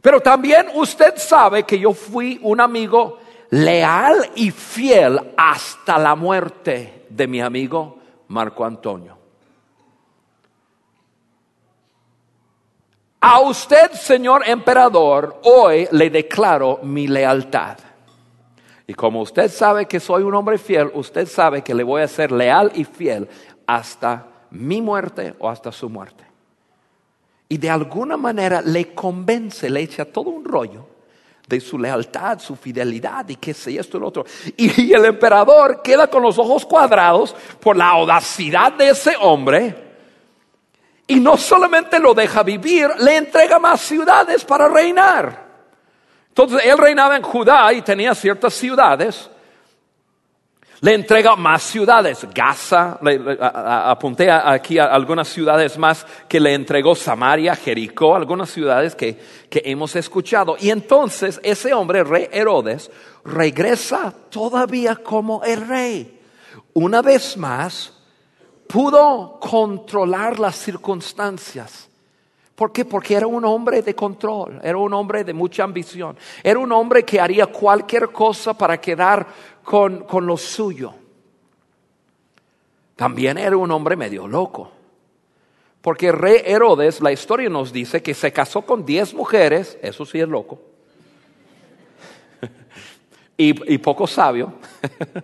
Pero 0.01 0.21
también 0.21 0.67
usted 0.75 1.17
sabe 1.17 1.63
que 1.63 1.79
yo 1.79 1.93
fui 1.93 2.39
un 2.43 2.61
amigo 2.61 3.19
leal 3.51 4.31
y 4.35 4.51
fiel 4.51 5.21
hasta 5.37 5.99
la 5.99 6.15
muerte 6.15 7.05
de 7.09 7.27
mi 7.27 7.41
amigo 7.41 7.99
Marco 8.29 8.65
Antonio. 8.65 9.19
A 13.21 13.41
usted, 13.41 13.93
señor 13.93 14.43
emperador, 14.49 15.41
hoy 15.45 15.87
le 15.93 16.11
declaro 16.11 16.81
mi 16.83 17.07
lealtad. 17.07 17.79
Y 18.85 18.95
como 18.95 19.21
usted 19.21 19.49
sabe 19.49 19.87
que 19.87 20.01
soy 20.01 20.25
un 20.25 20.35
hombre 20.35 20.59
fiel, 20.59 20.91
usted 20.95 21.29
sabe 21.29 21.63
que 21.63 21.73
le 21.73 21.85
voy 21.85 22.03
a 22.03 22.09
ser 22.09 22.33
leal 22.33 22.73
y 22.75 22.83
fiel 22.83 23.29
hasta 23.65 24.27
mi 24.53 24.81
muerte 24.81 25.35
o 25.39 25.49
hasta 25.49 25.73
su 25.73 25.89
muerte. 25.89 26.25
Y 27.49 27.59
de 27.59 27.69
alguna 27.69 28.17
manera 28.17 28.63
le 28.63 28.95
convence, 28.95 29.69
le 29.69 29.81
echa 29.81 30.05
todo 30.05 30.31
un 30.31 30.45
rollo 30.45 30.87
de 31.47 31.61
su 31.61 31.79
lealtad, 31.79 32.39
su 32.39 32.57
fidelidad 32.57 33.29
y 33.29 33.37
qué 33.37 33.53
sé 33.53 33.79
esto 33.79 33.97
y 33.97 34.01
lo 34.01 34.09
otro. 34.09 34.25
Y 34.57 34.93
el 34.93 35.05
emperador 35.05 35.83
queda 35.83 36.07
con 36.09 36.23
los 36.23 36.39
ojos 36.39 36.65
cuadrados 36.65 37.35
por 37.61 37.77
la 37.77 37.91
audacidad 37.91 38.73
de 38.73 38.91
ese 38.91 39.15
hombre. 39.21 39.93
Y 41.07 41.21
no 41.21 41.37
solamente 41.37 41.99
lo 41.99 42.15
deja 42.15 42.43
vivir, 42.43 42.89
le 43.01 43.17
entrega 43.17 43.59
más 43.59 43.81
ciudades 43.83 44.45
para 44.45 44.69
reinar. 44.69 45.43
Entonces 46.29 46.63
él 46.65 46.79
reinaba 46.79 47.17
en 47.17 47.23
Judá 47.23 47.71
y 47.73 47.83
tenía 47.83 48.15
ciertas 48.15 48.55
ciudades 48.55 49.29
le 50.83 50.95
entrega 50.95 51.37
más 51.37 51.63
ciudades. 51.63 52.27
Gaza, 52.35 52.99
apunté 53.89 54.29
aquí 54.31 54.79
a 54.79 54.87
algunas 54.87 55.29
ciudades 55.29 55.79
más 55.79 56.05
que 56.29 56.41
le 56.41 56.55
entregó 56.55 56.97
Samaria, 56.97 57.55
Jericó, 57.55 58.17
algunas 58.17 58.51
ciudades 58.51 58.97
que, 58.97 59.17
que 59.49 59.63
hemos 59.65 59.95
escuchado. 59.95 60.57
Y 60.59 60.71
entonces 60.71 61.41
ese 61.45 61.73
hombre, 61.73 62.03
rey 62.03 62.29
Herodes, 62.33 62.91
regresa 63.25 64.13
todavía 64.29 64.97
como 64.97 65.45
el 65.45 65.69
rey. 65.69 66.21
Una 66.75 67.01
vez 67.01 67.37
más, 67.37 67.93
pudo 68.67 69.39
controlar 69.39 70.41
las 70.41 70.57
circunstancias. 70.57 71.92
¿Por 72.55 72.73
qué? 72.73 72.85
Porque 72.85 73.15
era 73.15 73.27
un 73.27 73.45
hombre 73.45 73.83
de 73.83 73.95
control, 73.95 74.61
era 74.63 74.77
un 74.77 74.93
hombre 74.93 75.25
de 75.25 75.33
mucha 75.33 75.65
ambición, 75.65 76.17
era 76.43 76.59
un 76.59 76.71
hombre 76.71 77.05
que 77.05 77.21
haría 77.21 77.47
cualquier 77.47 78.11
cosa 78.11 78.57
para 78.57 78.81
quedar 78.81 79.27
con, 79.65 80.05
con 80.05 80.27
lo 80.27 80.37
suyo. 80.37 80.95
También 82.95 83.39
era 83.39 83.57
un 83.57 83.71
hombre 83.71 83.97
medio 83.97 84.29
loco. 84.29 84.71
Porque 85.81 86.09
el 86.09 86.13
rey 86.13 86.43
Herodes, 86.45 87.01
la 87.01 87.11
historia 87.11 87.49
nos 87.49 87.73
dice 87.73 88.03
que 88.03 88.15
se 88.15 88.33
casó 88.33 88.63
con 88.63 88.87
diez 88.87 89.15
mujeres, 89.15 89.79
eso 89.83 90.07
sí 90.07 90.21
es 90.21 90.29
loco, 90.29 90.61
y, 93.37 93.75
y 93.75 93.79
poco 93.79 94.07
sabio. 94.07 94.53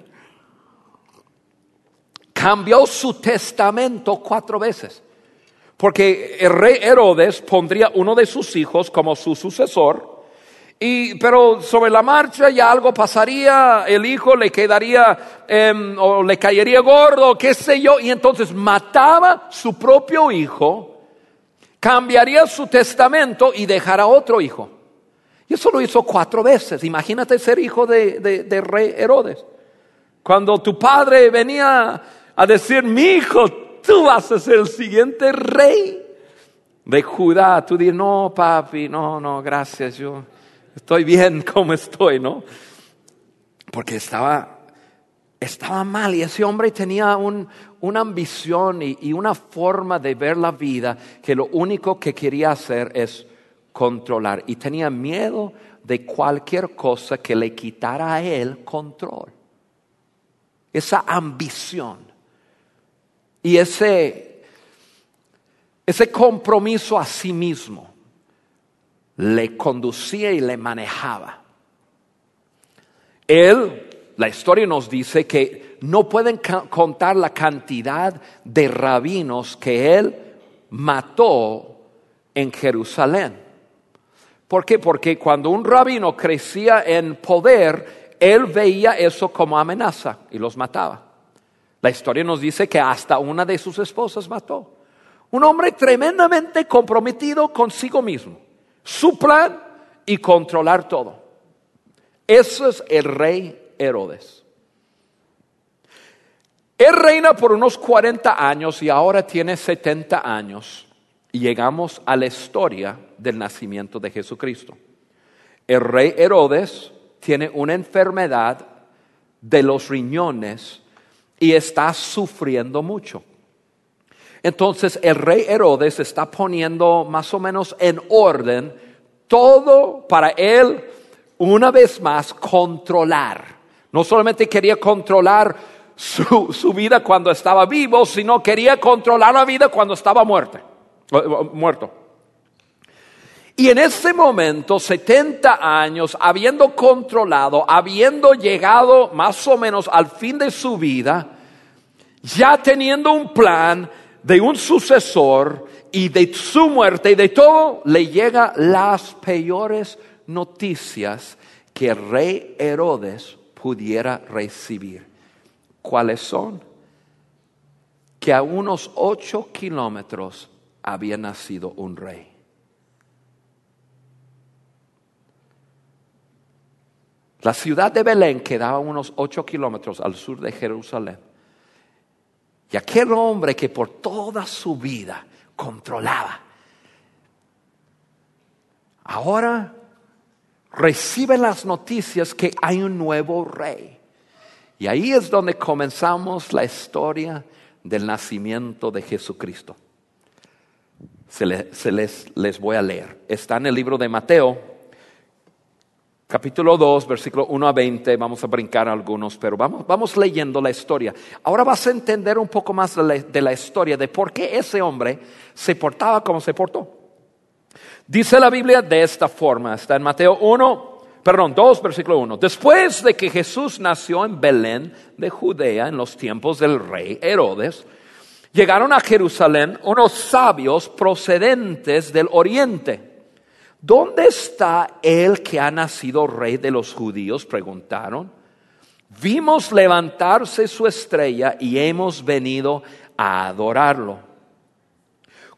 Cambió 2.32 2.87
su 2.87 3.14
testamento 3.14 4.16
cuatro 4.16 4.58
veces. 4.58 5.02
Porque 5.78 6.37
el 6.40 6.50
rey 6.50 6.80
Herodes 6.82 7.40
pondría 7.40 7.92
uno 7.94 8.16
de 8.16 8.26
sus 8.26 8.56
hijos 8.56 8.90
como 8.90 9.14
su 9.14 9.37
sucesor, 9.37 10.25
y, 10.80 11.14
pero 11.14 11.62
sobre 11.62 11.88
la 11.88 12.02
marcha 12.02 12.50
ya 12.50 12.70
algo 12.70 12.92
pasaría, 12.92 13.85
el 13.87 14.04
hijo 14.04 14.35
le 14.35 14.50
quedaría 14.50 15.44
em, 15.47 15.97
o 15.97 16.25
le 16.25 16.37
caería 16.37 16.80
gordo, 16.80 17.38
qué 17.38 17.54
sé 17.54 17.80
yo, 17.80 18.00
y 18.00 18.11
entonces 18.11 18.52
mataba 18.52 19.47
su 19.50 19.78
propio 19.78 20.32
hijo, 20.32 21.00
cambiaría 21.78 22.44
su 22.49 22.66
testamento 22.66 23.52
y 23.54 23.64
dejará 23.64 24.08
otro 24.08 24.40
hijo. 24.40 24.68
Y 25.47 25.54
eso 25.54 25.70
lo 25.70 25.80
hizo 25.80 26.02
cuatro 26.02 26.42
veces. 26.42 26.82
Imagínate 26.82 27.38
ser 27.38 27.61
hijo 27.61 27.87
de, 27.87 28.18
de 28.18 28.61
rey 28.61 28.94
Herodes. 28.97 29.44
Cuando 30.25 30.58
tu 30.58 30.76
padre 30.76 31.30
venía 31.30 32.02
a 32.35 32.47
decir, 32.47 32.82
mi 32.82 33.02
hijo, 33.02 33.67
tú 33.88 34.04
vas 34.04 34.30
a 34.30 34.38
ser 34.38 34.59
el 34.59 34.68
siguiente 34.68 35.33
rey 35.33 36.07
de 36.85 37.02
Judá. 37.02 37.64
Tú 37.64 37.78
dices, 37.78 37.95
no, 37.95 38.30
papi, 38.37 38.87
no, 38.87 39.18
no, 39.18 39.42
gracias, 39.42 39.97
yo 39.97 40.25
estoy 40.76 41.04
bien 41.04 41.42
como 41.54 41.73
estoy, 41.73 42.21
¿no? 42.21 42.45
Porque 43.73 43.97
estaba, 43.97 44.59
estaba 45.40 45.85
mal 45.85 46.14
y 46.14 46.21
ese 46.21 46.45
hombre 46.45 46.71
tenía 46.71 47.16
una 47.16 48.00
ambición 48.00 48.83
y, 48.83 48.99
y 49.00 49.14
una 49.14 49.35
forma 49.35 49.99
de 49.99 50.14
ver 50.14 50.37
la 50.37 50.52
vida 50.52 50.99
que 51.23 51.35
lo 51.35 51.47
único 51.47 51.99
que 51.99 52.14
quería 52.14 52.50
hacer 52.50 52.92
es 52.95 53.26
controlar 53.73 54.45
y 54.47 54.57
tenía 54.57 54.90
miedo 54.90 55.54
de 55.83 56.04
cualquier 56.04 56.76
cosa 56.76 57.16
que 57.18 57.35
le 57.35 57.54
quitara 57.54 58.14
a 58.14 58.23
él 58.23 58.64
control. 58.64 59.33
Esa 60.75 61.04
ambición. 61.07 62.08
Y 63.49 63.57
ese, 63.57 64.43
ese 65.87 66.11
compromiso 66.11 66.99
a 66.99 67.07
sí 67.07 67.33
mismo 67.33 67.95
le 69.17 69.57
conducía 69.57 70.31
y 70.33 70.40
le 70.40 70.59
manejaba. 70.59 71.40
Él, 73.26 74.12
la 74.19 74.28
historia 74.28 74.67
nos 74.67 74.90
dice 74.90 75.26
que 75.26 75.78
no 75.81 76.11
pueden 76.11 76.43
contar 76.69 77.17
la 77.17 77.31
cantidad 77.31 78.21
de 78.45 78.69
rabinos 78.69 79.57
que 79.57 79.97
él 79.97 80.14
mató 80.69 81.75
en 82.35 82.52
Jerusalén. 82.52 83.35
¿Por 84.47 84.67
qué? 84.67 84.78
Porque 84.78 85.19
cuando 85.19 85.49
un 85.49 85.64
rabino 85.64 86.14
crecía 86.14 86.83
en 86.87 87.17
poder, 87.17 88.17
él 88.21 88.45
veía 88.45 88.93
eso 88.99 89.31
como 89.31 89.59
amenaza 89.59 90.19
y 90.31 90.38
los 90.38 90.55
mataba. 90.55 91.08
La 91.80 91.90
historia 91.90 92.25
nos 92.25 92.40
dice 92.40 92.68
que 92.68 92.80
hasta 92.80 93.18
una 93.18 93.44
de 93.44 93.58
sus 93.58 93.78
esposas 93.78 94.28
mató. 94.28 94.78
Un 95.30 95.44
hombre 95.44 95.73
tremendamente 95.73 96.66
comprometido 96.66 97.52
consigo 97.52 98.02
mismo. 98.02 98.38
Su 98.82 99.18
plan 99.18 99.62
y 100.06 100.16
controlar 100.16 100.88
todo. 100.88 101.23
Eso 102.26 102.68
es 102.68 102.82
el 102.88 103.04
rey 103.04 103.73
Herodes. 103.78 104.44
Él 106.78 106.94
reina 106.94 107.35
por 107.35 107.52
unos 107.52 107.76
40 107.76 108.49
años 108.49 108.82
y 108.82 108.88
ahora 108.88 109.26
tiene 109.26 109.56
70 109.56 110.23
años. 110.25 110.87
Y 111.33 111.40
llegamos 111.40 112.00
a 112.07 112.16
la 112.16 112.26
historia 112.26 112.98
del 113.18 113.38
nacimiento 113.38 114.00
de 114.00 114.11
Jesucristo. 114.11 114.76
El 115.66 115.81
rey 115.81 116.14
Herodes 116.16 116.92
tiene 117.20 117.50
una 117.53 117.74
enfermedad 117.74 118.66
de 119.40 119.62
los 119.62 119.88
riñones 119.88 120.83
y 121.38 121.53
está 121.53 121.92
sufriendo 121.92 122.83
mucho. 122.83 123.22
Entonces 124.42 124.98
el 125.03 125.16
rey 125.16 125.44
Herodes 125.48 126.01
está 126.01 126.31
poniendo 126.31 127.05
más 127.05 127.33
o 127.35 127.40
menos 127.40 127.77
en 127.79 128.01
orden 128.09 128.72
todo 129.27 130.07
para 130.09 130.31
él, 130.31 130.83
una 131.38 131.70
vez 131.70 132.01
más, 132.01 132.33
controlar. 132.33 133.44
No 133.92 134.03
solamente 134.03 134.48
quería 134.48 134.77
controlar 134.77 135.55
su, 135.94 136.53
su 136.53 136.72
vida 136.72 137.03
cuando 137.03 137.31
estaba 137.31 137.66
vivo, 137.66 138.07
sino 138.07 138.42
quería 138.42 138.79
controlar 138.79 139.35
la 139.35 139.44
vida 139.44 139.68
cuando 139.68 139.94
estaba 139.94 140.24
muerto. 140.24 140.59
muerto. 141.53 141.97
Y 143.59 143.71
en 143.71 143.79
ese 143.79 144.14
momento, 144.14 144.79
70 144.79 145.59
años, 145.61 146.16
habiendo 146.21 146.77
controlado, 146.77 147.68
habiendo 147.68 148.33
llegado 148.35 149.11
más 149.12 149.49
o 149.49 149.59
menos 149.59 149.90
al 149.92 150.07
fin 150.07 150.38
de 150.38 150.53
su 150.53 150.79
vida, 150.79 151.27
ya 152.23 152.62
teniendo 152.62 153.11
un 153.11 153.33
plan 153.35 153.90
de 154.23 154.40
un 154.40 154.55
sucesor 154.55 155.66
y 155.90 156.09
de 156.09 156.33
su 156.33 156.68
muerte 156.68 157.11
y 157.11 157.14
de 157.16 157.31
todo, 157.31 157.83
le 157.87 158.07
llega 158.07 158.53
las 158.55 159.14
peores 159.14 159.99
noticias 160.29 161.37
que 161.75 161.88
el 161.88 162.11
rey 162.11 162.55
Herodes 162.61 163.37
pudiera 163.61 164.18
recibir. 164.18 165.05
¿Cuáles 165.83 166.21
son? 166.21 166.62
Que 168.21 168.33
a 168.33 168.40
unos 168.40 168.88
ocho 168.94 169.49
kilómetros 169.51 170.49
había 170.81 171.16
nacido 171.16 171.71
un 171.71 171.97
rey. 171.97 172.38
La 177.42 177.55
ciudad 177.55 177.92
de 177.92 178.03
Belén 178.03 178.40
quedaba 178.40 178.79
unos 178.79 179.12
ocho 179.16 179.46
kilómetros 179.46 180.01
al 180.01 180.14
sur 180.14 180.40
de 180.40 180.51
Jerusalén. 180.51 181.18
Y 182.70 182.77
aquel 182.77 183.12
hombre 183.12 183.55
que 183.55 183.68
por 183.68 183.88
toda 183.88 184.44
su 184.44 184.77
vida 184.77 185.24
controlaba, 185.57 186.40
ahora 189.05 189.74
recibe 190.72 191.38
las 191.38 191.64
noticias 191.64 192.35
que 192.35 192.51
hay 192.61 192.83
un 192.83 192.98
nuevo 192.98 193.44
rey. 193.44 193.98
Y 194.79 194.87
ahí 194.87 195.12
es 195.12 195.31
donde 195.31 195.55
comenzamos 195.55 196.53
la 196.53 196.64
historia 196.64 197.44
del 197.83 198.07
nacimiento 198.07 198.90
de 198.90 199.03
Jesucristo. 199.03 199.77
Se, 201.29 201.46
les, 201.46 202.37
les 202.37 202.61
voy 202.61 202.77
a 202.77 202.83
leer. 202.83 203.18
Está 203.29 203.57
en 203.57 203.66
el 203.66 203.74
libro 203.74 203.98
de 203.98 204.09
Mateo, 204.09 204.78
capítulo 206.29 206.77
2, 206.77 207.09
versículo 207.09 207.47
1 207.47 207.69
a 207.69 207.73
20, 207.73 208.17
vamos 208.19 208.45
a 208.45 208.47
brincar 208.47 208.87
algunos, 208.87 209.38
pero 209.38 209.57
vamos, 209.57 209.87
vamos 209.87 210.14
leyendo 210.14 210.61
la 210.61 210.69
historia. 210.69 211.14
Ahora 211.43 211.64
vas 211.64 211.87
a 211.87 211.91
entender 211.91 212.37
un 212.37 212.49
poco 212.49 212.75
más 212.75 212.97
de 212.97 213.41
la, 213.41 213.53
historia 213.53 213.97
de 213.97 214.09
por 214.09 214.31
qué 214.31 214.59
ese 214.59 214.83
hombre 214.83 215.19
se 215.55 215.75
portaba 215.75 216.23
como 216.23 216.38
se 216.43 216.53
portó. 216.53 216.87
Dice 218.07 218.38
la 218.38 218.51
Biblia 218.51 218.83
de 218.83 219.03
esta 219.03 219.27
forma, 219.27 219.75
está 219.75 219.97
en 219.97 220.03
Mateo 220.03 220.37
1, 220.37 220.99
perdón, 221.23 221.55
2, 221.55 221.83
versículo 221.83 222.19
1. 222.19 222.37
Después 222.37 223.03
de 223.03 223.14
que 223.14 223.31
Jesús 223.31 223.81
nació 223.81 224.27
en 224.27 224.38
Belén 224.38 224.93
de 225.17 225.31
Judea 225.31 225.88
en 225.88 225.97
los 225.97 226.14
tiempos 226.14 226.59
del 226.59 226.79
rey 226.79 227.19
Herodes, 227.23 227.87
llegaron 228.53 228.93
a 228.93 229.01
Jerusalén 229.01 229.79
unos 229.83 230.12
sabios 230.12 230.91
procedentes 230.91 232.12
del 232.12 232.29
oriente 232.33 233.17
¿Dónde 233.81 234.27
está 234.27 234.99
el 235.03 235.43
que 235.43 235.61
ha 235.61 235.71
nacido 235.71 236.27
rey 236.27 236.57
de 236.57 236.71
los 236.71 236.93
judíos? 236.93 237.47
preguntaron. 237.47 238.31
Vimos 239.23 239.73
levantarse 239.73 240.69
su 240.69 240.87
estrella 240.87 241.57
y 241.59 241.79
hemos 241.79 242.25
venido 242.25 242.83
a 243.17 243.49
adorarlo. 243.49 244.19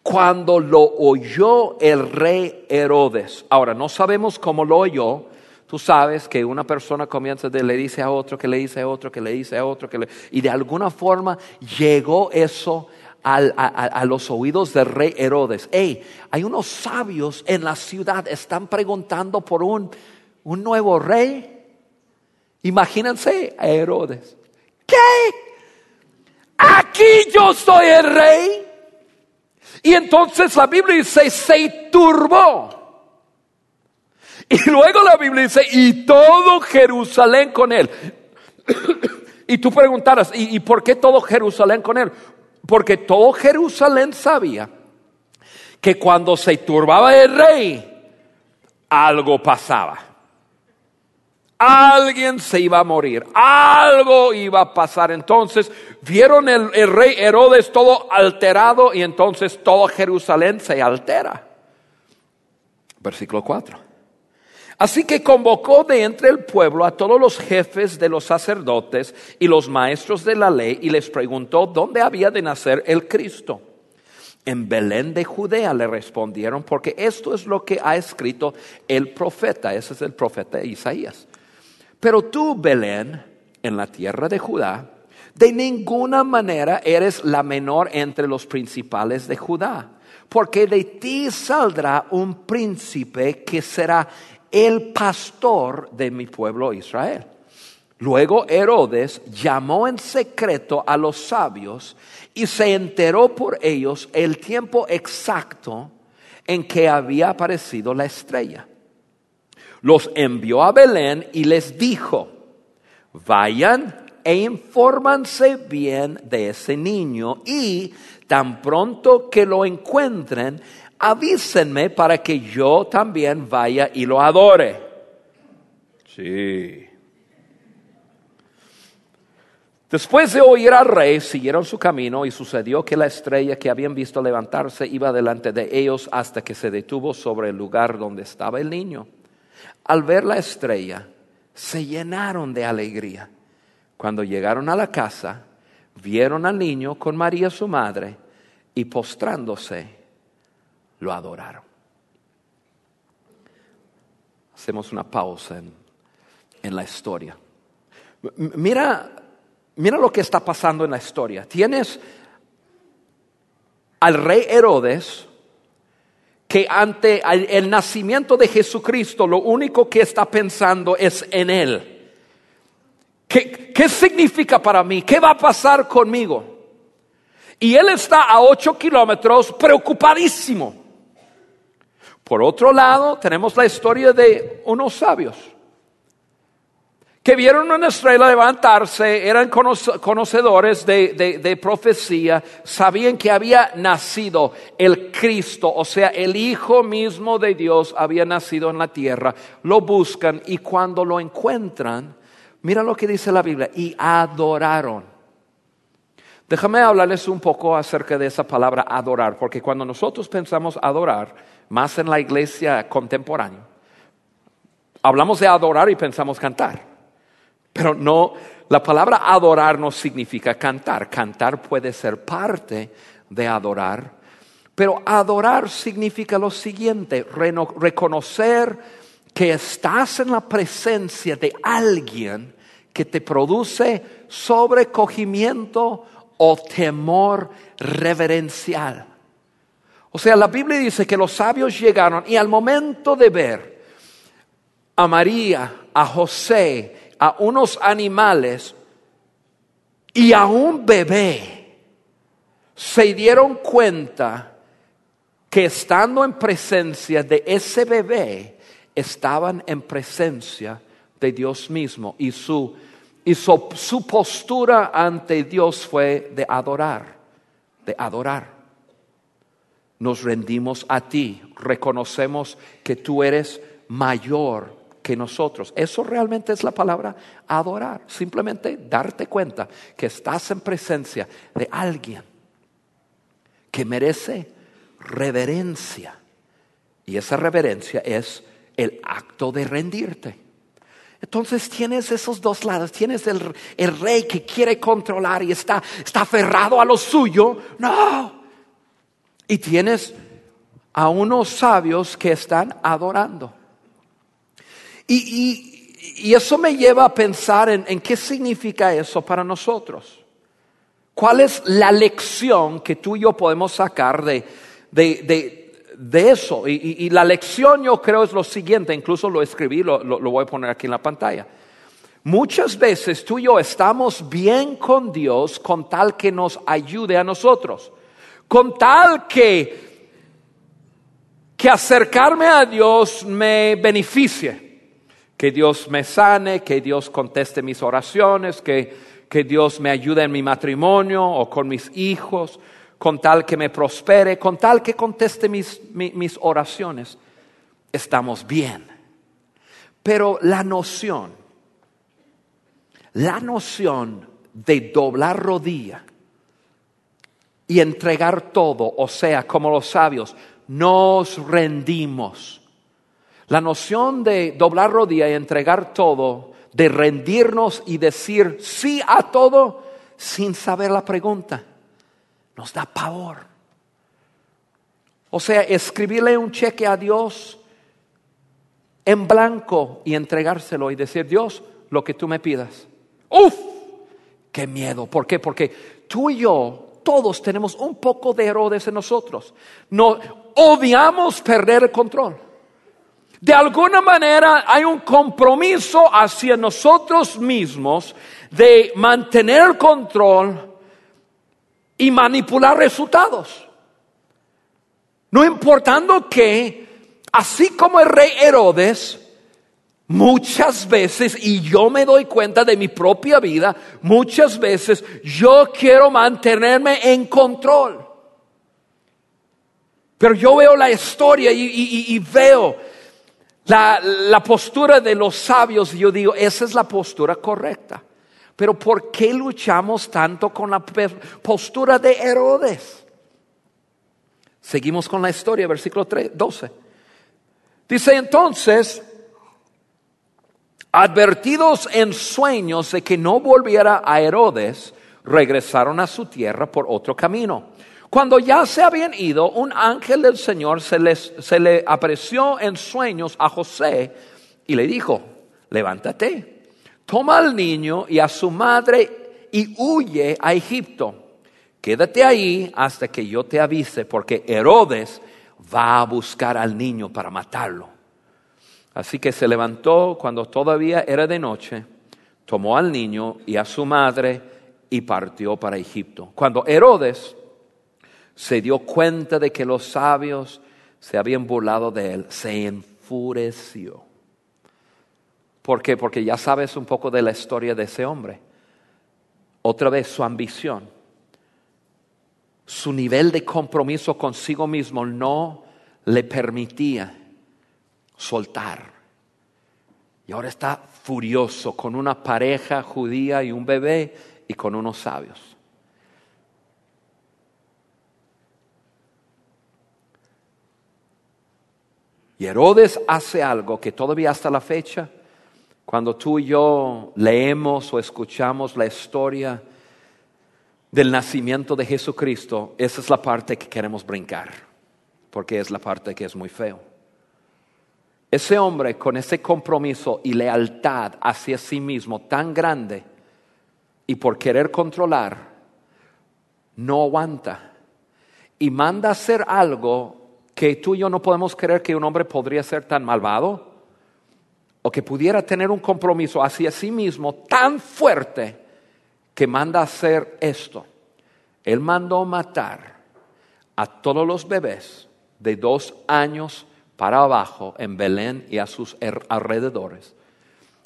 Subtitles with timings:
[0.02, 5.26] Cuando lo oyó el rey Herodes, ahora no sabemos cómo lo oyó,
[5.70, 8.88] Tú sabes que una persona comienza de le dice a otro, que le dice a
[8.88, 11.38] otro, que le dice a otro, que le, y de alguna forma
[11.78, 12.88] llegó eso
[13.22, 19.40] a, los oídos del rey Herodes, hey, hay unos sabios en la ciudad, están preguntando
[19.40, 19.90] por un,
[20.44, 21.58] un nuevo rey.
[22.62, 24.36] Imagínense a Herodes.
[24.86, 24.96] ¿Qué?
[26.58, 28.66] Aquí yo soy el rey.
[29.82, 32.80] Y entonces la Biblia dice, se turbó.
[34.48, 37.88] Y luego la Biblia dice, y todo Jerusalén con él.
[39.46, 42.10] y tú preguntarás, ¿y, ¿y por qué todo Jerusalén con él?
[42.66, 44.68] Porque todo Jerusalén sabía
[45.80, 47.90] que cuando se turbaba el rey,
[48.88, 49.98] algo pasaba.
[51.58, 55.10] Alguien se iba a morir, algo iba a pasar.
[55.10, 55.70] Entonces
[56.00, 61.46] vieron el, rey Herodes todo alterado y entonces todo Jerusalén se altera.
[62.98, 63.89] Versículo 4.
[64.80, 69.46] Así que convocó de entre el pueblo a todos los jefes de los sacerdotes y
[69.46, 73.60] los maestros de la ley y les preguntó dónde había de nacer el Cristo.
[74.46, 78.54] En Belén de Judea le respondieron, porque esto es lo que ha escrito
[78.88, 81.28] el profeta, ese es el profeta Isaías.
[82.00, 83.22] Pero tú, Belén,
[83.62, 84.92] en la tierra de Judá,
[85.34, 89.90] de ninguna manera eres la menor entre los principales de Judá,
[90.30, 94.08] porque de ti saldrá un príncipe que será
[94.50, 97.24] el pastor de mi pueblo Israel.
[97.98, 101.96] Luego Herodes llamó en secreto a los sabios
[102.32, 105.90] y se enteró por ellos el tiempo exacto
[106.46, 108.66] en que había aparecido la estrella
[109.82, 112.28] los envió a Belén y les dijo,
[113.12, 117.92] vayan e infórmanse bien de ese niño y
[118.26, 120.60] tan pronto que lo encuentren,
[121.00, 124.78] avísenme para que yo también vaya y lo adore.
[126.06, 126.86] Sí.
[129.90, 133.94] Después de oír al rey, siguieron su camino y sucedió que la estrella que habían
[133.94, 138.60] visto levantarse iba delante de ellos hasta que se detuvo sobre el lugar donde estaba
[138.60, 139.08] el niño.
[139.84, 141.08] Al ver la estrella,
[141.54, 143.30] se llenaron de alegría.
[143.96, 145.44] Cuando llegaron a la casa,
[146.02, 148.16] vieron al niño con María su madre
[148.74, 149.99] y postrándose,
[151.00, 151.62] lo adoraron.
[154.54, 155.72] Hacemos una pausa en,
[156.62, 157.36] en la historia.
[158.36, 159.10] Mira,
[159.76, 161.46] mira lo que está pasando en la historia.
[161.46, 161.98] Tienes
[164.00, 165.26] al rey Herodes,
[166.48, 167.22] que ante
[167.56, 172.12] el nacimiento de Jesucristo lo único que está pensando es en Él.
[173.28, 175.02] ¿Qué, ¿Qué, significa para mí?
[175.02, 176.58] ¿Qué va a pasar conmigo?
[177.60, 180.79] Y Él está a ocho kilómetros preocupadísimo.
[182.30, 185.36] Por otro lado, tenemos la historia de unos sabios
[187.24, 195.74] que vieron una estrella levantarse, eran conocedores de, profecía, sabían que había nacido el Cristo,
[195.74, 200.58] o sea, el Hijo mismo de Dios había nacido en la tierra, lo buscan y
[200.58, 202.14] cuando lo encuentran,
[202.62, 205.04] mira lo que dice la Biblia, y adoraron.
[206.48, 211.34] Déjame hablarles un poco acerca de esa palabra adorar, porque cuando nosotros pensamos adorar,
[211.70, 213.66] más en la iglesia contemporánea,
[215.02, 216.80] hablamos de adorar y pensamos cantar.
[217.72, 218.34] Pero no,
[218.68, 221.08] la palabra adorar no significa cantar.
[221.08, 222.90] Cantar puede ser parte
[223.28, 224.12] de adorar.
[224.74, 227.26] Pero adorar significa lo siguiente,
[227.78, 228.78] reconocer
[229.34, 232.54] que estás en la presencia de alguien
[232.92, 236.06] que te produce sobrecogimiento
[236.36, 239.06] o temor reverencial.
[240.12, 243.82] O sea, la Biblia dice que los sabios llegaron y al momento de ver
[244.96, 248.74] a María, a José, a unos animales
[250.12, 251.76] y a un bebé,
[252.74, 254.56] se dieron cuenta
[255.48, 258.56] que estando en presencia de ese bebé,
[258.94, 260.80] estaban en presencia
[261.20, 262.74] de Dios mismo y su,
[263.24, 267.16] y su, postura ante Dios fue de adorar,
[267.84, 268.59] de adorar.
[270.00, 275.74] Nos rendimos a ti, reconocemos que tú eres mayor que nosotros.
[275.76, 277.14] Eso realmente es la palabra
[277.46, 278.02] adorar.
[278.06, 282.22] Simplemente darte cuenta que estás en presencia de alguien
[283.70, 284.50] que merece
[285.00, 286.18] reverencia.
[287.04, 288.42] Y esa reverencia es
[288.78, 290.40] el acto de rendirte.
[291.20, 292.90] Entonces tienes esos dos lados.
[292.90, 297.58] Tienes el, el, rey que quiere controlar y está, está aferrado a lo suyo.
[297.78, 298.39] No.
[299.50, 300.14] Y tienes
[300.92, 303.52] a unos sabios que están adorando.
[305.08, 305.66] Y,
[306.32, 310.20] eso me lleva a pensar en, qué significa eso para nosotros.
[311.14, 314.44] ¿Cuál es la lección que tú y yo podemos sacar de,
[316.12, 316.68] eso?
[316.68, 320.46] Y, la lección yo creo es lo siguiente, incluso lo escribí, lo, lo voy a
[320.46, 321.44] poner aquí en la pantalla.
[322.22, 327.24] Muchas veces tú y yo estamos bien con Dios con tal que nos ayude a
[327.24, 327.90] nosotros.
[328.50, 330.08] Con tal que,
[331.56, 334.80] que acercarme a Dios me beneficie,
[335.36, 338.92] que Dios me sane, que Dios conteste mis oraciones, que,
[339.28, 342.58] que Dios me ayude en mi matrimonio o con mis hijos,
[342.98, 347.18] con tal que me prospere, con tal que conteste mis, mis oraciones,
[347.92, 348.84] estamos bien.
[350.02, 351.34] Pero la noción,
[353.12, 356.04] la noción de doblar rodilla
[357.70, 360.34] y entregar todo, o sea, como los sabios,
[360.66, 362.60] nos rendimos.
[363.46, 369.84] La noción de doblar rodilla y entregar todo, de rendirnos y decir sí a todo
[370.16, 371.62] sin saber la pregunta,
[372.56, 373.36] nos da pavor.
[375.30, 377.56] O sea, escribirle un cheque a Dios
[379.04, 382.88] en blanco y entregárselo y decir, Dios, lo que tú me pidas.
[383.28, 383.54] Uf,
[384.50, 385.06] qué miedo.
[385.06, 385.38] ¿Por qué?
[385.38, 385.68] Porque
[386.08, 389.52] tú y yo todos tenemos un poco de Herodes en nosotros.
[389.90, 390.18] No,
[390.54, 392.36] odiamos perder el control.
[393.40, 398.14] De alguna manera hay un compromiso hacia nosotros mismos
[398.50, 400.76] de mantener el control
[401.96, 403.66] y manipular resultados.
[405.30, 409.19] No importando que, así como el rey Herodes,
[410.10, 416.10] Muchas veces, y yo me doy cuenta de mi propia vida, muchas veces yo quiero
[416.10, 418.04] mantenerme en control.
[420.18, 422.76] Pero yo veo la historia y, veo
[423.66, 428.02] la, la, postura de los sabios y yo digo, esa es la postura correcta.
[428.56, 433.04] Pero ¿por qué luchamos tanto con la postura de Herodes?
[434.60, 436.72] Seguimos con la historia, versículo 12.
[437.88, 439.04] Dice entonces,
[440.92, 444.92] Advertidos en sueños de que no volviera a Herodes,
[445.24, 447.70] regresaron a su tierra por otro camino.
[448.10, 452.76] Cuando ya se habían ido, un ángel del Señor se, les, se le apareció en
[452.76, 454.12] sueños a José
[454.66, 455.22] y le dijo,
[455.70, 456.64] levántate,
[457.06, 461.14] toma al niño y a su madre y huye a Egipto.
[461.80, 465.22] Quédate ahí hasta que yo te avise, porque Herodes
[465.72, 467.99] va a buscar al niño para matarlo.
[468.94, 471.84] Así que se levantó cuando todavía era de noche,
[472.44, 474.42] tomó al niño y a su madre
[474.90, 476.32] y partió para Egipto.
[476.34, 477.36] Cuando Herodes
[478.34, 480.60] se dio cuenta de que los sabios
[480.98, 484.02] se habían burlado de él, se enfureció.
[485.62, 485.96] ¿Por qué?
[485.96, 488.40] Porque ya sabes un poco de la historia de ese hombre.
[489.62, 490.88] Otra vez su ambición,
[492.66, 495.64] su nivel de compromiso consigo mismo no
[496.06, 497.19] le permitía
[498.20, 498.92] soltar.
[500.26, 504.14] Y ahora está furioso con una pareja judía y un bebé
[504.46, 505.56] y con unos sabios.
[512.38, 515.08] Y Herodes hace algo que todavía hasta la fecha,
[515.84, 519.62] cuando tú y yo leemos o escuchamos la historia
[520.90, 524.50] del nacimiento de Jesucristo, esa es la parte que queremos brincar,
[525.30, 526.89] porque es la parte que es muy feo.
[528.30, 533.02] Ese hombre con ese compromiso y lealtad hacia sí mismo tan grande
[534.06, 535.50] y por querer controlar,
[536.76, 537.72] no aguanta
[538.58, 540.16] y manda hacer algo
[540.54, 543.70] que tú y yo no podemos creer que un hombre podría ser tan malvado
[544.82, 548.58] o que pudiera tener un compromiso hacia sí mismo tan fuerte
[549.34, 550.86] que manda hacer esto.
[551.64, 553.00] Él mandó matar
[553.76, 556.66] a todos los bebés de dos años
[557.00, 558.94] para abajo en Belén y a sus
[559.30, 560.14] alrededores,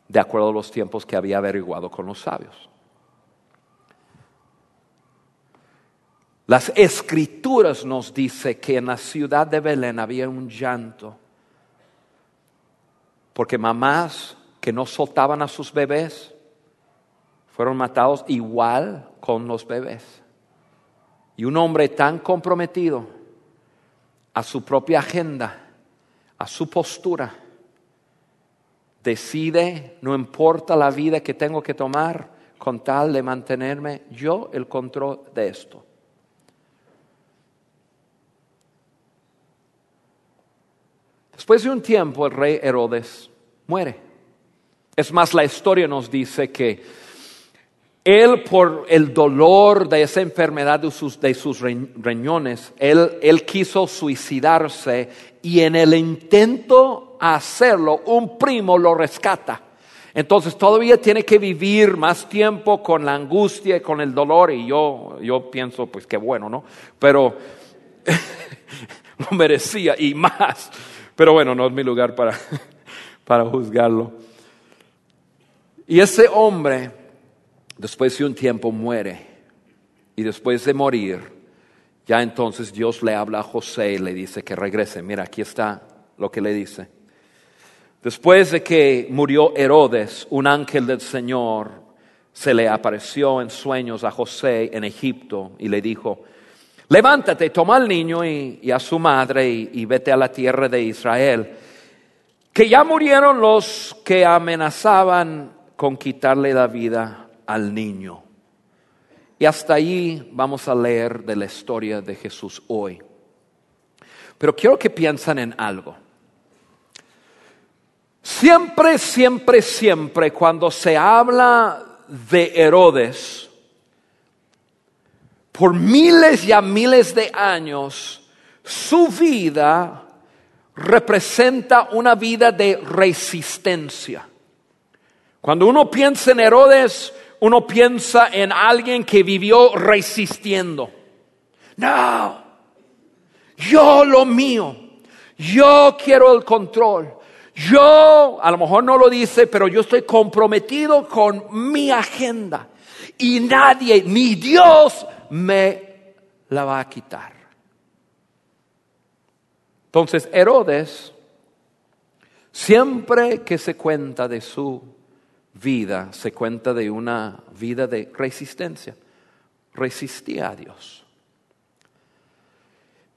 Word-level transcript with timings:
de 0.07 0.21
acuerdo 0.21 0.51
a 0.51 0.53
los 0.53 0.71
tiempos 0.71 1.05
que 1.05 1.17
había 1.17 1.39
averiguado 1.39 1.91
con 1.91 2.07
los 2.07 2.21
sabios. 2.21 2.71
Las 6.47 6.71
escrituras 6.77 7.85
nos 7.85 8.15
dice 8.15 8.61
que 8.61 8.77
en 8.77 8.87
la 8.87 8.97
ciudad 8.97 9.45
de 9.45 9.59
Belén 9.59 9.99
había 9.99 10.29
un 10.29 10.49
llanto, 10.49 11.19
porque 13.33 13.59
mamás 13.59 14.37
que 14.61 14.73
no 14.73 14.87
soltaban 14.87 15.43
a 15.43 15.49
sus 15.49 15.73
bebés 15.73 16.33
fueron 17.49 17.77
matados 17.77 18.25
igual 18.29 19.09
con 19.19 19.49
los 19.49 19.67
bebés. 19.67 20.23
Y 21.37 21.45
un 21.45 21.57
hombre 21.57 21.89
tan 21.89 22.21
comprometido 22.21 23.05
a 24.33 24.45
su 24.45 24.65
propia 24.65 25.01
agenda, 25.01 25.64
a 26.39 26.47
su 26.47 26.69
postura. 26.69 27.35
Decide, 29.03 29.99
no 30.03 30.15
importa 30.15 30.75
la 30.77 30.91
vida 30.91 31.21
que 31.21 31.35
tengo 31.35 31.63
que 31.63 31.75
tomar, 31.75 32.33
con 32.59 32.83
tal 32.83 33.13
de 33.13 33.23
mantenerme 33.23 34.03
yo 34.11 34.51
el 34.53 34.67
control 34.67 35.21
de 35.35 35.49
esto. 35.49 35.85
Después 41.33 41.63
de 41.63 41.71
un 41.71 41.83
tiempo 41.83 42.27
el 42.27 42.33
rey 42.33 42.59
Herodes 42.63 43.29
muere. 43.67 44.01
Es 44.97 45.13
más, 45.13 45.35
la 45.35 45.45
historia 45.45 45.87
nos 45.89 46.11
dice 46.11 46.51
que 46.51 46.83
él 48.05 48.45
por 48.45 48.87
el 48.89 49.13
dolor 49.13 49.89
de 49.89 50.03
esa 50.03 50.21
enfermedad 50.21 50.81
de 50.81 50.91
sus, 50.91 51.21
de 51.21 51.35
sus 51.35 51.61
riñones, 51.61 52.73
él, 52.79 53.19
él 53.21 53.45
quiso 53.45 53.87
suicidarse 53.87 55.09
y 55.45 55.61
en 55.61 55.77
el 55.77 55.93
intento 55.93 57.19
a 57.21 57.35
hacerlo, 57.35 58.01
un 58.07 58.39
primo 58.39 58.79
lo 58.79 58.95
rescata. 58.95 59.61
Entonces 60.15 60.57
todavía 60.57 60.99
tiene 60.99 61.23
que 61.23 61.39
vivir 61.39 61.99
más 61.99 62.27
tiempo 62.31 62.83
con 62.83 63.05
la 63.05 63.15
angustia 63.15 63.77
y 63.77 63.81
con 63.81 64.01
el 64.01 64.15
dolor 64.15 64.51
y 64.51 64.67
yo, 64.67 65.19
yo 65.21 65.51
pienso, 65.51 65.87
pues 65.87 66.07
qué 66.07 66.17
bueno, 66.17 66.49
¿no? 66.49 66.65
Pero 66.99 67.37
lo 69.19 69.37
merecía 69.37 69.95
y 69.99 70.15
más. 70.15 70.71
Pero 71.15 71.35
bueno, 71.35 71.55
no 71.55 71.67
es 71.67 71.73
mi 71.73 71.83
lugar 71.83 72.15
para, 72.15 72.33
para 73.27 73.45
juzgarlo. 73.45 74.13
Y 75.87 76.01
ese 76.01 76.27
hombre, 76.33 76.91
después 77.77 78.17
de 78.17 78.25
un 78.25 78.35
tiempo, 78.35 78.73
muere. 78.73 79.27
Y 80.17 80.23
después 80.23 80.65
de 80.65 80.73
morir, 80.73 81.34
ya 82.07 82.23
entonces 82.23 82.73
Dios 82.73 83.03
le 83.03 83.15
habla 83.15 83.41
a 83.41 83.43
José 83.43 83.93
y 83.93 83.99
le 83.99 84.13
dice 84.13 84.43
que 84.43 84.55
regrese. 84.55 85.03
Mira, 85.03 85.25
aquí 85.25 85.41
está 85.41 85.83
lo 86.19 86.31
que 86.31 86.41
le 86.41 86.53
dice. 86.53 86.89
Después 88.03 88.51
de 88.51 88.63
que 88.63 89.07
murió 89.11 89.57
Herodes, 89.57 90.27
un 90.31 90.47
ángel 90.47 90.87
del 90.87 91.01
Señor 91.01 91.71
se 92.35 92.53
le 92.53 92.69
apareció 92.69 93.41
en 93.41 93.49
sueños 93.49 94.05
a 94.05 94.11
José 94.11 94.71
en 94.75 94.85
Egipto 94.85 95.53
y 95.59 95.69
le 95.69 95.81
dijo, 95.81 96.25
levántate, 96.89 97.49
toma 97.49 97.77
al 97.77 97.89
niño 97.89 98.25
y, 98.25 98.71
a 98.71 98.79
su 98.79 98.99
madre 98.99 99.49
y, 99.49 99.85
vete 99.87 100.13
a 100.13 100.17
la 100.17 100.31
tierra 100.31 100.69
de 100.69 100.83
Israel, 100.83 101.57
que 102.53 102.69
ya 102.69 102.85
murieron 102.85 103.41
los 103.41 103.97
que 104.05 104.27
amenazaban 104.27 105.53
con 105.77 105.97
quitarle 105.97 106.53
la 106.53 106.67
vida 106.67 107.29
al 107.47 107.73
niño. 107.73 108.24
Y 109.39 109.47
hasta 109.47 109.75
ahí 109.75 110.31
vamos 110.33 110.69
a 110.69 110.75
leer 110.75 111.25
de 111.25 111.37
la 111.37 111.47
historia 111.47 112.01
de 112.01 112.15
Jesús 112.15 112.63
hoy. 112.69 113.01
Pero 114.39 114.55
quiero 114.55 114.79
que 114.79 114.91
piensen 114.91 115.39
en 115.39 115.55
algo. 115.59 115.97
Siempre, 118.23 118.99
siempre, 118.99 119.61
siempre 119.61 120.33
cuando 120.33 120.71
se 120.71 120.97
habla 120.97 121.85
de 122.09 122.53
Herodes, 122.55 123.51
por 125.53 125.75
miles 125.75 126.45
y 126.45 126.53
a 126.53 126.61
miles 126.61 127.15
de 127.15 127.31
años, 127.33 128.27
su 128.65 129.09
vida 129.09 130.05
representa 130.75 131.91
una 131.93 132.15
vida 132.15 132.51
de 132.51 132.77
resistencia. 132.77 134.27
Cuando 135.41 135.67
uno 135.67 135.91
piensa 135.91 136.33
en 136.33 136.41
Herodes, 136.41 137.13
uno 137.45 137.67
piensa 137.67 138.29
en 138.33 138.53
alguien 138.53 139.05
que 139.05 139.23
vivió 139.23 139.77
resistiendo. 139.77 140.91
No, 141.77 142.43
yo 143.59 144.03
lo 144.07 144.25
mío, 144.25 144.75
yo 145.37 145.95
quiero 146.03 146.35
el 146.35 146.43
control. 146.43 147.13
Yo, 147.55 148.39
a 148.43 148.51
lo 148.51 148.57
mejor 148.57 148.83
no 148.83 148.97
lo 148.97 149.11
dice, 149.11 149.47
pero 149.47 149.69
yo 149.69 149.83
estoy 149.83 150.03
comprometido 150.03 151.07
con 151.07 151.71
mi 151.71 151.91
agenda 151.91 152.67
y 153.19 153.41
nadie, 153.41 154.03
ni 154.03 154.37
Dios, 154.37 155.07
me 155.29 156.15
la 156.49 156.65
va 156.65 156.81
a 156.81 156.89
quitar. 156.89 157.35
Entonces, 159.85 160.31
Herodes, 160.33 161.13
siempre 162.51 163.43
que 163.43 163.59
se 163.59 163.77
cuenta 163.77 164.27
de 164.29 164.41
su 164.41 164.94
vida, 165.55 166.13
se 166.13 166.33
cuenta 166.33 166.75
de 166.75 166.91
una 166.91 167.43
vida 167.59 167.87
de 167.87 168.11
resistencia. 168.15 168.97
Resistía 169.73 170.51
a 170.51 170.57
Dios. 170.57 171.05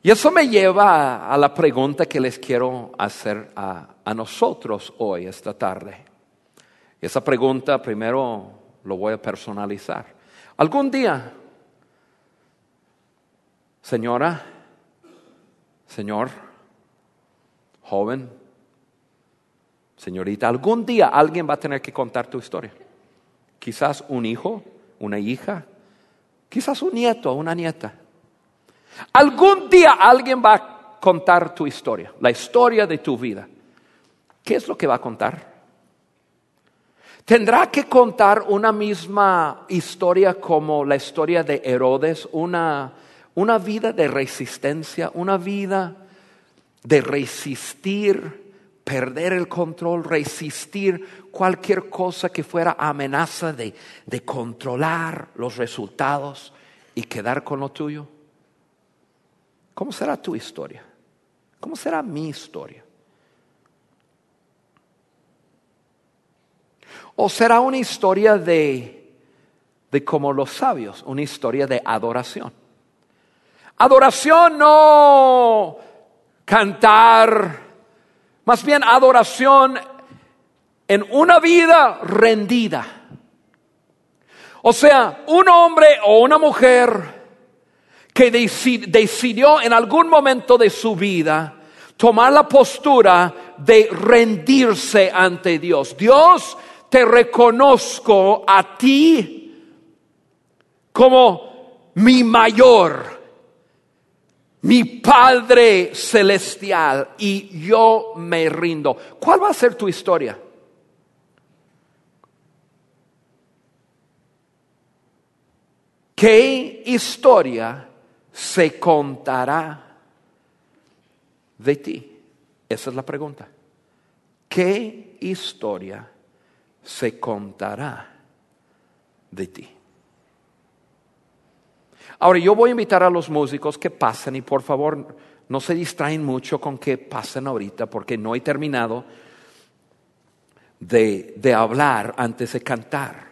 Y 0.02 0.12
eso 0.12 0.32
me 0.32 0.47
lleva 0.47 1.32
a, 1.32 1.38
la 1.38 1.54
pregunta 1.54 2.06
que 2.06 2.19
les 2.19 2.39
quiero 2.39 2.91
hacer 2.97 3.52
a, 3.56 3.95
a 4.06 4.13
nosotros 4.13 4.93
hoy, 5.00 5.26
esta 5.26 5.54
tarde. 5.54 6.06
esa 7.02 7.23
pregunta 7.23 7.82
primero 7.82 8.52
lo 8.84 8.95
voy 8.95 9.13
a 9.13 9.21
personalizar. 9.21 10.06
¿Algún 10.56 10.89
día, 10.89 11.34
señora, 13.82 14.43
señor, 15.88 16.30
joven, 17.82 18.30
señorita, 19.98 20.48
algún 20.48 20.86
día 20.86 21.08
alguien 21.08 21.50
va 21.50 21.56
a 21.56 21.60
tener 21.60 21.82
que 21.82 21.92
contar 21.92 22.28
tu 22.28 22.38
historia? 22.38 22.72
Quizás 23.60 24.04
un 24.08 24.26
hijo, 24.26 24.64
una 25.00 25.20
hija, 25.20 25.66
quizás 26.48 26.82
un 26.82 26.94
nieto, 26.94 27.34
una 27.34 27.54
nieta. 27.54 27.94
Algún 29.14 29.70
día 29.70 29.92
alguien 30.00 30.42
va 30.44 30.54
a 30.54 31.00
contar 31.00 31.54
tu 31.54 31.68
historia, 31.68 32.14
la 32.20 32.32
historia 32.32 32.88
de 32.88 33.00
tu 33.00 33.18
vida. 33.18 33.48
¿Qué 34.44 34.56
es 34.56 34.68
lo 34.68 34.78
que 34.78 34.88
va 34.88 34.96
a 34.96 35.02
contar? 35.02 35.58
Tendrá 37.26 37.70
que 37.70 37.84
contar 37.84 38.46
una 38.48 38.72
misma 38.72 39.66
historia 39.68 40.36
como 40.36 40.86
la 40.86 40.96
historia 40.96 41.44
de 41.44 41.62
Herodes, 41.66 42.28
una, 42.32 42.94
una 43.36 43.58
vida 43.58 43.92
de 43.92 44.08
resistencia, 44.08 45.12
una 45.14 45.38
vida 45.38 45.94
de 46.84 47.02
resistir, 47.02 48.47
perder 48.88 49.34
el 49.34 49.50
control, 49.50 50.06
resistir 50.06 51.28
cualquier 51.30 51.89
cosa 51.89 52.30
que 52.30 52.41
fuera 52.41 52.78
amenaza 52.80 53.52
de, 53.52 53.73
controlar 54.23 55.28
los 55.36 55.58
resultados 55.58 56.54
y 56.95 57.04
quedar 57.04 57.43
con 57.43 57.60
lo 57.60 57.67
tuyo. 57.67 58.08
¿Cómo 59.73 59.91
será 59.91 60.15
tu 60.15 60.38
historia? 60.38 60.86
¿Cómo 61.60 61.76
será 61.76 62.02
mi 62.02 62.30
historia? 62.30 62.82
¿O 67.17 67.28
será 67.28 67.60
una 67.60 67.80
historia 67.80 68.38
de, 68.38 69.12
de 69.91 70.06
como 70.06 70.32
los 70.32 70.50
sabios, 70.50 71.04
una 71.06 71.23
historia 71.23 71.67
de 71.67 71.82
adoración? 71.84 72.54
Adoración 73.80 74.58
no 74.58 75.78
cantar, 76.45 77.67
más 78.48 78.64
bien 78.64 78.82
adoración 78.82 79.78
en 80.88 81.06
una 81.12 81.38
vida 81.38 82.00
rendida. 82.02 82.88
O 84.62 84.72
sea, 84.72 85.26
un 85.28 85.50
hombre 85.50 86.00
o 86.06 86.20
una 86.20 86.38
mujer 86.38 87.26
que 88.14 88.32
decidió 88.32 89.60
en 89.60 89.74
algún 89.74 90.08
momento 90.08 90.58
de 90.58 90.70
su 90.70 90.96
vida 90.96 91.56
tomar 91.98 92.32
la 92.32 92.48
postura 92.48 93.34
de 93.58 93.90
rendirse 93.92 95.12
ante 95.14 95.60
Dios. 95.60 95.98
Dios, 95.98 96.58
te 96.88 97.04
reconozco 97.04 98.46
a 98.48 98.78
ti 98.78 99.74
como 100.94 101.92
mi 101.96 102.24
mayor, 102.24 103.17
mi 104.68 104.84
Padre 104.84 105.96
celestial, 105.96 107.12
y 107.20 107.66
yo 107.66 108.12
me 108.18 108.50
rindo. 108.50 108.98
¿Cuál 109.18 109.42
va 109.42 109.50
a 109.50 109.54
ser 109.54 109.76
tu 109.76 109.88
historia? 109.88 110.38
¿Qué 116.14 116.84
historia 116.86 117.88
se 118.34 118.78
contará 118.78 119.96
de 121.58 121.76
ti? 121.78 122.18
Esa 122.68 122.90
es 122.90 122.96
la 122.96 123.06
pregunta. 123.06 123.48
¿Qué 124.50 125.16
historia 125.22 126.06
se 126.84 127.18
contará 127.18 128.06
de 129.32 129.48
ti? 129.48 129.77
Ahora 132.20 132.40
yo 132.40 132.56
voy 132.56 132.70
a 132.70 132.72
invitar 132.72 133.04
a 133.04 133.10
los 133.10 133.30
músicos 133.30 133.78
que 133.78 133.92
pasen 133.92 134.36
y 134.36 134.42
por 134.42 134.62
favor 134.64 135.16
no 135.50 135.60
se 135.60 135.76
distraen 135.76 136.26
mucho 136.26 136.60
con 136.60 136.78
que 136.78 136.98
pasen 136.98 137.48
ahorita 137.48 137.88
porque 137.88 138.18
no 138.18 138.34
he 138.34 138.42
terminado 138.42 139.06
de, 140.80 141.34
de 141.38 141.54
hablar 141.54 142.14
antes 142.18 142.54
de 142.54 142.62
cantar. 142.62 143.28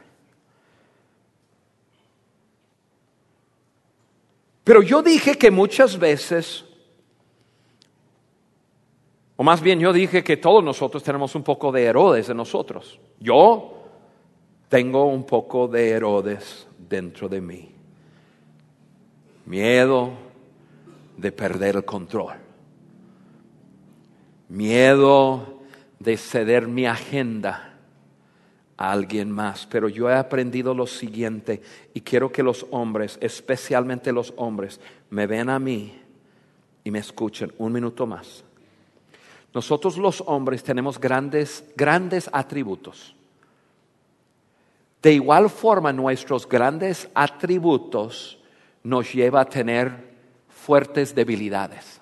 Pero 4.63 4.81
yo 4.81 5.03
dije 5.03 5.37
que 5.37 5.51
muchas 5.51 5.97
veces, 5.99 6.65
o 9.35 9.43
más 9.43 9.61
bien 9.61 9.79
yo 9.79 9.93
dije 9.93 10.23
que 10.23 10.37
todos 10.37 10.63
nosotros 10.63 11.03
tenemos 11.03 11.35
un 11.35 11.43
poco 11.43 11.71
de 11.71 11.83
Herodes 11.83 12.29
en 12.29 12.37
nosotros. 12.37 12.99
Yo 13.19 13.83
tengo 14.69 15.05
un 15.05 15.23
poco 15.23 15.67
de 15.67 15.89
Herodes 15.89 16.67
dentro 16.77 17.29
de 17.29 17.41
mí. 17.41 17.74
Miedo 19.45 20.11
de 21.17 21.31
perder 21.31 21.77
el 21.77 21.85
control. 21.85 22.33
Miedo 24.49 25.59
de 25.99 26.17
ceder 26.17 26.67
mi 26.67 26.85
agenda 26.85 27.77
a 28.77 28.91
alguien 28.91 29.31
más. 29.31 29.65
Pero 29.67 29.89
yo 29.89 30.09
he 30.09 30.15
aprendido 30.15 30.73
lo 30.73 30.87
siguiente 30.87 31.61
y 31.93 32.01
quiero 32.01 32.31
que 32.31 32.43
los 32.43 32.65
hombres, 32.71 33.17
especialmente 33.21 34.11
los 34.11 34.33
hombres, 34.37 34.79
me 35.09 35.27
vean 35.27 35.49
a 35.49 35.59
mí 35.59 35.99
y 36.83 36.91
me 36.91 36.99
escuchen 36.99 37.53
un 37.57 37.73
minuto 37.73 38.05
más. 38.05 38.43
Nosotros 39.53 39.97
los 39.97 40.21
hombres 40.27 40.63
tenemos 40.63 40.99
grandes, 40.99 41.63
grandes 41.77 42.29
atributos. 42.33 43.15
De 45.01 45.13
igual 45.13 45.49
forma, 45.49 45.93
nuestros 45.93 46.49
grandes 46.49 47.07
atributos 47.13 48.39
nos 48.85 49.11
lleva 49.13 49.41
a 49.41 49.49
tener 49.49 49.91
fuertes 50.47 51.13
debilidades. 51.13 51.99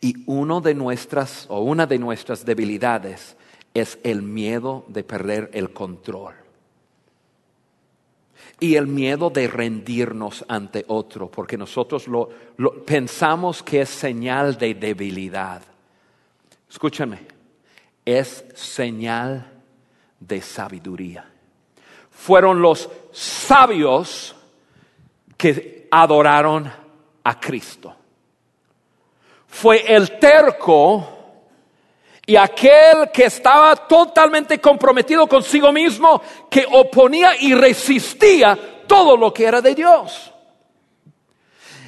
Y 0.00 0.22
uno 0.26 0.60
de 0.60 0.74
nuestras 0.74 1.46
o 1.48 1.60
una 1.60 1.86
de 1.86 1.98
nuestras 1.98 2.44
debilidades 2.44 3.36
es 3.74 3.98
el 4.04 4.22
miedo 4.22 4.84
de 4.88 5.02
perder 5.02 5.50
el 5.52 5.72
control. 5.72 6.34
Y 8.60 8.76
el 8.76 8.86
miedo 8.86 9.30
de 9.30 9.48
rendirnos 9.48 10.44
ante 10.46 10.84
otro, 10.86 11.28
porque 11.28 11.58
nosotros 11.58 12.06
lo, 12.06 12.28
pensamos 12.86 13.64
que 13.64 13.80
es 13.80 13.88
señal 13.88 14.56
de 14.56 14.74
debilidad. 14.74 15.60
Escúchame, 16.70 17.18
es 18.04 18.44
señal 18.54 19.50
de 20.20 20.40
sabiduría. 20.40 21.28
Fueron 22.10 22.62
los 22.62 22.88
sabios 23.10 24.33
que 25.36 25.88
adoraron 25.90 26.70
a 27.24 27.40
Cristo. 27.40 27.94
Fue 29.46 29.84
el 29.94 30.18
terco 30.18 31.14
y 32.26 32.36
aquel 32.36 33.10
que 33.12 33.24
estaba 33.24 33.76
totalmente 33.76 34.58
comprometido 34.58 35.26
consigo 35.26 35.70
mismo, 35.72 36.22
que 36.50 36.66
oponía 36.70 37.32
y 37.38 37.54
resistía 37.54 38.84
todo 38.86 39.16
lo 39.16 39.32
que 39.32 39.44
era 39.44 39.60
de 39.60 39.74
Dios. 39.74 40.32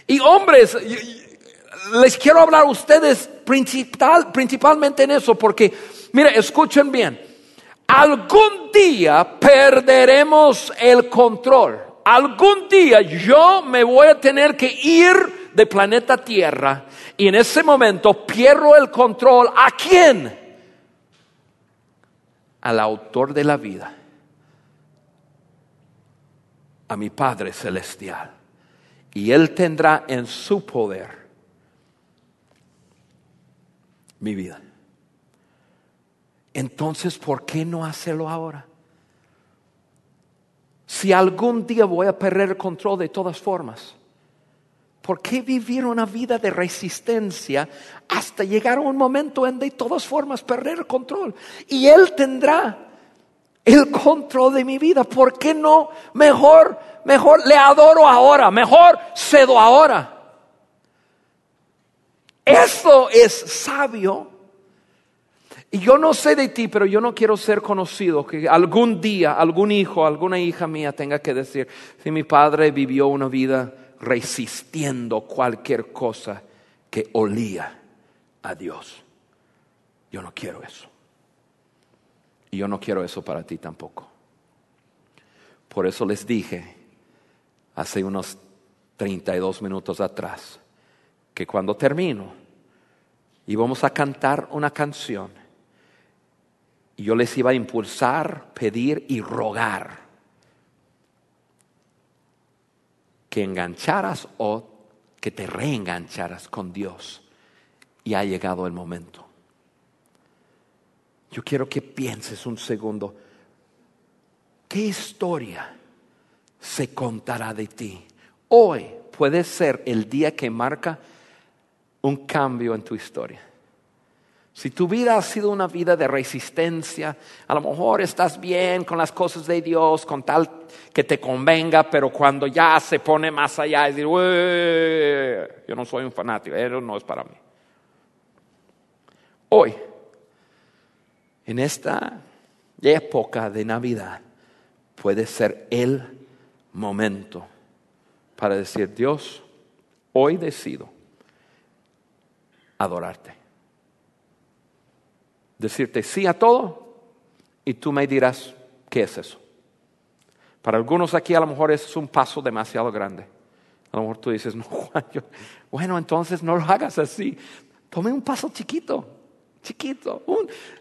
Y 0.06 0.20
hombres, 0.20 0.76
les 2.00 2.18
quiero 2.18 2.40
hablar 2.40 2.62
a 2.62 2.70
ustedes 2.70 3.28
principal, 3.44 4.30
principalmente 4.30 5.04
en 5.04 5.12
eso, 5.12 5.34
porque, 5.36 5.72
mire, 6.12 6.38
escuchen 6.38 6.92
bien, 6.92 7.20
algún 7.86 8.70
día 8.72 9.38
perderemos 9.40 10.72
el 10.78 11.08
control. 11.08 11.85
Algún 12.06 12.68
día 12.68 13.02
yo 13.02 13.64
me 13.64 13.82
voy 13.82 14.06
a 14.06 14.20
tener 14.20 14.56
que 14.56 14.70
ir 14.80 15.50
de 15.52 15.66
planeta 15.66 16.16
Tierra 16.16 16.84
y 17.16 17.26
en 17.26 17.34
ese 17.34 17.64
momento 17.64 18.24
pierdo 18.24 18.76
el 18.76 18.92
control. 18.92 19.48
¿A 19.48 19.72
quién? 19.72 20.38
Al 22.60 22.78
autor 22.78 23.34
de 23.34 23.42
la 23.42 23.56
vida, 23.56 23.92
a 26.86 26.96
mi 26.96 27.10
Padre 27.10 27.52
Celestial. 27.52 28.30
Y 29.12 29.32
Él 29.32 29.52
tendrá 29.52 30.04
en 30.06 30.28
su 30.28 30.64
poder 30.64 31.26
mi 34.20 34.36
vida. 34.36 34.60
Entonces, 36.54 37.18
¿por 37.18 37.44
qué 37.44 37.64
no 37.64 37.84
hacerlo 37.84 38.28
ahora? 38.28 38.64
Si 40.86 41.12
algún 41.12 41.66
día 41.66 41.84
voy 41.84 42.06
a 42.06 42.16
perder 42.16 42.50
el 42.50 42.56
control 42.56 42.98
de 43.00 43.08
todas 43.08 43.38
formas. 43.38 43.94
¿Por 45.02 45.20
qué 45.20 45.40
vivir 45.40 45.84
una 45.84 46.04
vida 46.04 46.38
de 46.38 46.50
resistencia 46.50 47.68
hasta 48.08 48.42
llegar 48.42 48.78
a 48.78 48.80
un 48.80 48.96
momento 48.96 49.46
en 49.46 49.58
de 49.58 49.70
todas 49.70 50.04
formas 50.04 50.42
perder 50.42 50.78
el 50.78 50.86
control? 50.86 51.34
Y 51.68 51.86
Él 51.86 52.12
tendrá 52.16 52.86
el 53.64 53.90
control 53.90 54.54
de 54.54 54.64
mi 54.64 54.78
vida. 54.78 55.04
¿Por 55.04 55.38
qué 55.38 55.54
no? 55.54 55.90
Mejor, 56.14 56.78
mejor 57.04 57.46
le 57.46 57.56
adoro 57.56 58.08
ahora, 58.08 58.50
mejor 58.50 58.98
cedo 59.14 59.58
ahora. 59.58 60.12
Eso 62.44 63.10
es 63.10 63.32
sabio. 63.32 64.35
Y 65.76 65.78
yo 65.78 65.98
no 65.98 66.14
sé 66.14 66.34
de 66.34 66.48
ti, 66.48 66.68
pero 66.68 66.86
yo 66.86 67.02
no 67.02 67.14
quiero 67.14 67.36
ser 67.36 67.60
conocido, 67.60 68.26
que 68.26 68.48
algún 68.48 68.98
día 68.98 69.34
algún 69.34 69.70
hijo, 69.70 70.06
alguna 70.06 70.38
hija 70.38 70.66
mía 70.66 70.92
tenga 70.92 71.18
que 71.18 71.34
decir, 71.34 71.68
si 72.02 72.10
mi 72.10 72.22
padre 72.22 72.70
vivió 72.70 73.08
una 73.08 73.28
vida 73.28 73.74
resistiendo 74.00 75.20
cualquier 75.20 75.92
cosa 75.92 76.42
que 76.88 77.10
olía 77.12 77.78
a 78.42 78.54
Dios. 78.54 79.02
Yo 80.10 80.22
no 80.22 80.32
quiero 80.32 80.62
eso. 80.62 80.88
Y 82.50 82.56
yo 82.56 82.68
no 82.68 82.80
quiero 82.80 83.04
eso 83.04 83.20
para 83.20 83.42
ti 83.42 83.58
tampoco. 83.58 84.08
Por 85.68 85.86
eso 85.86 86.06
les 86.06 86.26
dije 86.26 86.74
hace 87.74 88.02
unos 88.02 88.38
32 88.96 89.60
minutos 89.60 90.00
atrás 90.00 90.58
que 91.34 91.46
cuando 91.46 91.76
termino 91.76 92.32
íbamos 93.46 93.84
a 93.84 93.90
cantar 93.90 94.48
una 94.52 94.70
canción 94.70 95.44
y 96.96 97.04
yo 97.04 97.14
les 97.14 97.36
iba 97.36 97.50
a 97.50 97.54
impulsar, 97.54 98.52
pedir 98.54 99.04
y 99.08 99.20
rogar 99.20 100.06
que 103.28 103.42
engancharas 103.42 104.26
o 104.38 104.66
que 105.20 105.30
te 105.30 105.46
reengancharas 105.46 106.48
con 106.48 106.72
Dios. 106.72 107.22
Y 108.02 108.14
ha 108.14 108.24
llegado 108.24 108.66
el 108.66 108.72
momento. 108.72 109.26
Yo 111.30 111.42
quiero 111.42 111.68
que 111.68 111.82
pienses 111.82 112.46
un 112.46 112.56
segundo, 112.56 113.14
¿qué 114.66 114.78
historia 114.78 115.76
se 116.58 116.94
contará 116.94 117.52
de 117.52 117.66
ti? 117.66 118.06
Hoy 118.48 118.86
puede 119.14 119.44
ser 119.44 119.82
el 119.84 120.08
día 120.08 120.34
que 120.34 120.48
marca 120.48 120.98
un 122.00 122.24
cambio 122.24 122.74
en 122.74 122.82
tu 122.82 122.94
historia. 122.94 123.42
Si 124.56 124.70
tu 124.70 124.88
vida 124.88 125.18
ha 125.18 125.20
sido 125.20 125.50
una 125.50 125.66
vida 125.66 125.98
de 125.98 126.08
resistencia, 126.08 127.14
a 127.46 127.54
lo 127.54 127.60
mejor 127.60 128.00
estás 128.00 128.40
bien 128.40 128.84
con 128.84 128.96
las 128.96 129.12
cosas 129.12 129.46
de 129.46 129.60
Dios, 129.60 130.06
con 130.06 130.22
tal 130.22 130.50
que 130.94 131.04
te 131.04 131.20
convenga, 131.20 131.90
pero 131.90 132.08
cuando 132.08 132.46
ya 132.46 132.80
se 132.80 132.98
pone 133.00 133.30
más 133.30 133.58
allá, 133.58 133.86
es 133.86 133.96
decir, 133.96 135.64
yo 135.68 135.74
no 135.74 135.84
soy 135.84 136.06
un 136.06 136.10
fanático, 136.10 136.56
eso 136.56 136.80
no 136.80 136.96
es 136.96 137.04
para 137.04 137.22
mí. 137.24 137.36
Hoy, 139.50 139.74
en 141.44 141.58
esta 141.58 142.22
época 142.80 143.50
de 143.50 143.62
Navidad, 143.62 144.22
puede 144.94 145.26
ser 145.26 145.66
el 145.68 146.26
momento 146.72 147.46
para 148.36 148.56
decir, 148.56 148.94
Dios, 148.94 149.42
hoy 150.14 150.38
decido 150.38 150.88
adorarte 152.78 153.45
decirte 155.58 156.02
sí 156.02 156.26
a 156.26 156.38
todo 156.38 156.86
y 157.64 157.74
tú 157.74 157.92
me 157.92 158.06
dirás, 158.06 158.54
¿qué 158.88 159.02
es 159.02 159.18
eso? 159.18 159.40
Para 160.62 160.78
algunos 160.78 161.14
aquí 161.14 161.34
a 161.34 161.40
lo 161.40 161.46
mejor 161.46 161.70
es 161.70 161.96
un 161.96 162.08
paso 162.08 162.42
demasiado 162.42 162.90
grande. 162.90 163.24
A 163.92 163.96
lo 163.96 164.02
mejor 164.02 164.18
tú 164.18 164.30
dices, 164.30 164.54
no, 164.54 164.64
Juan, 164.64 165.04
bueno, 165.70 165.98
entonces 165.98 166.42
no 166.42 166.56
lo 166.56 166.64
hagas 166.64 166.98
así. 166.98 167.36
Tome 167.88 168.12
un 168.12 168.22
paso 168.22 168.50
chiquito, 168.52 169.06
chiquito, 169.62 170.22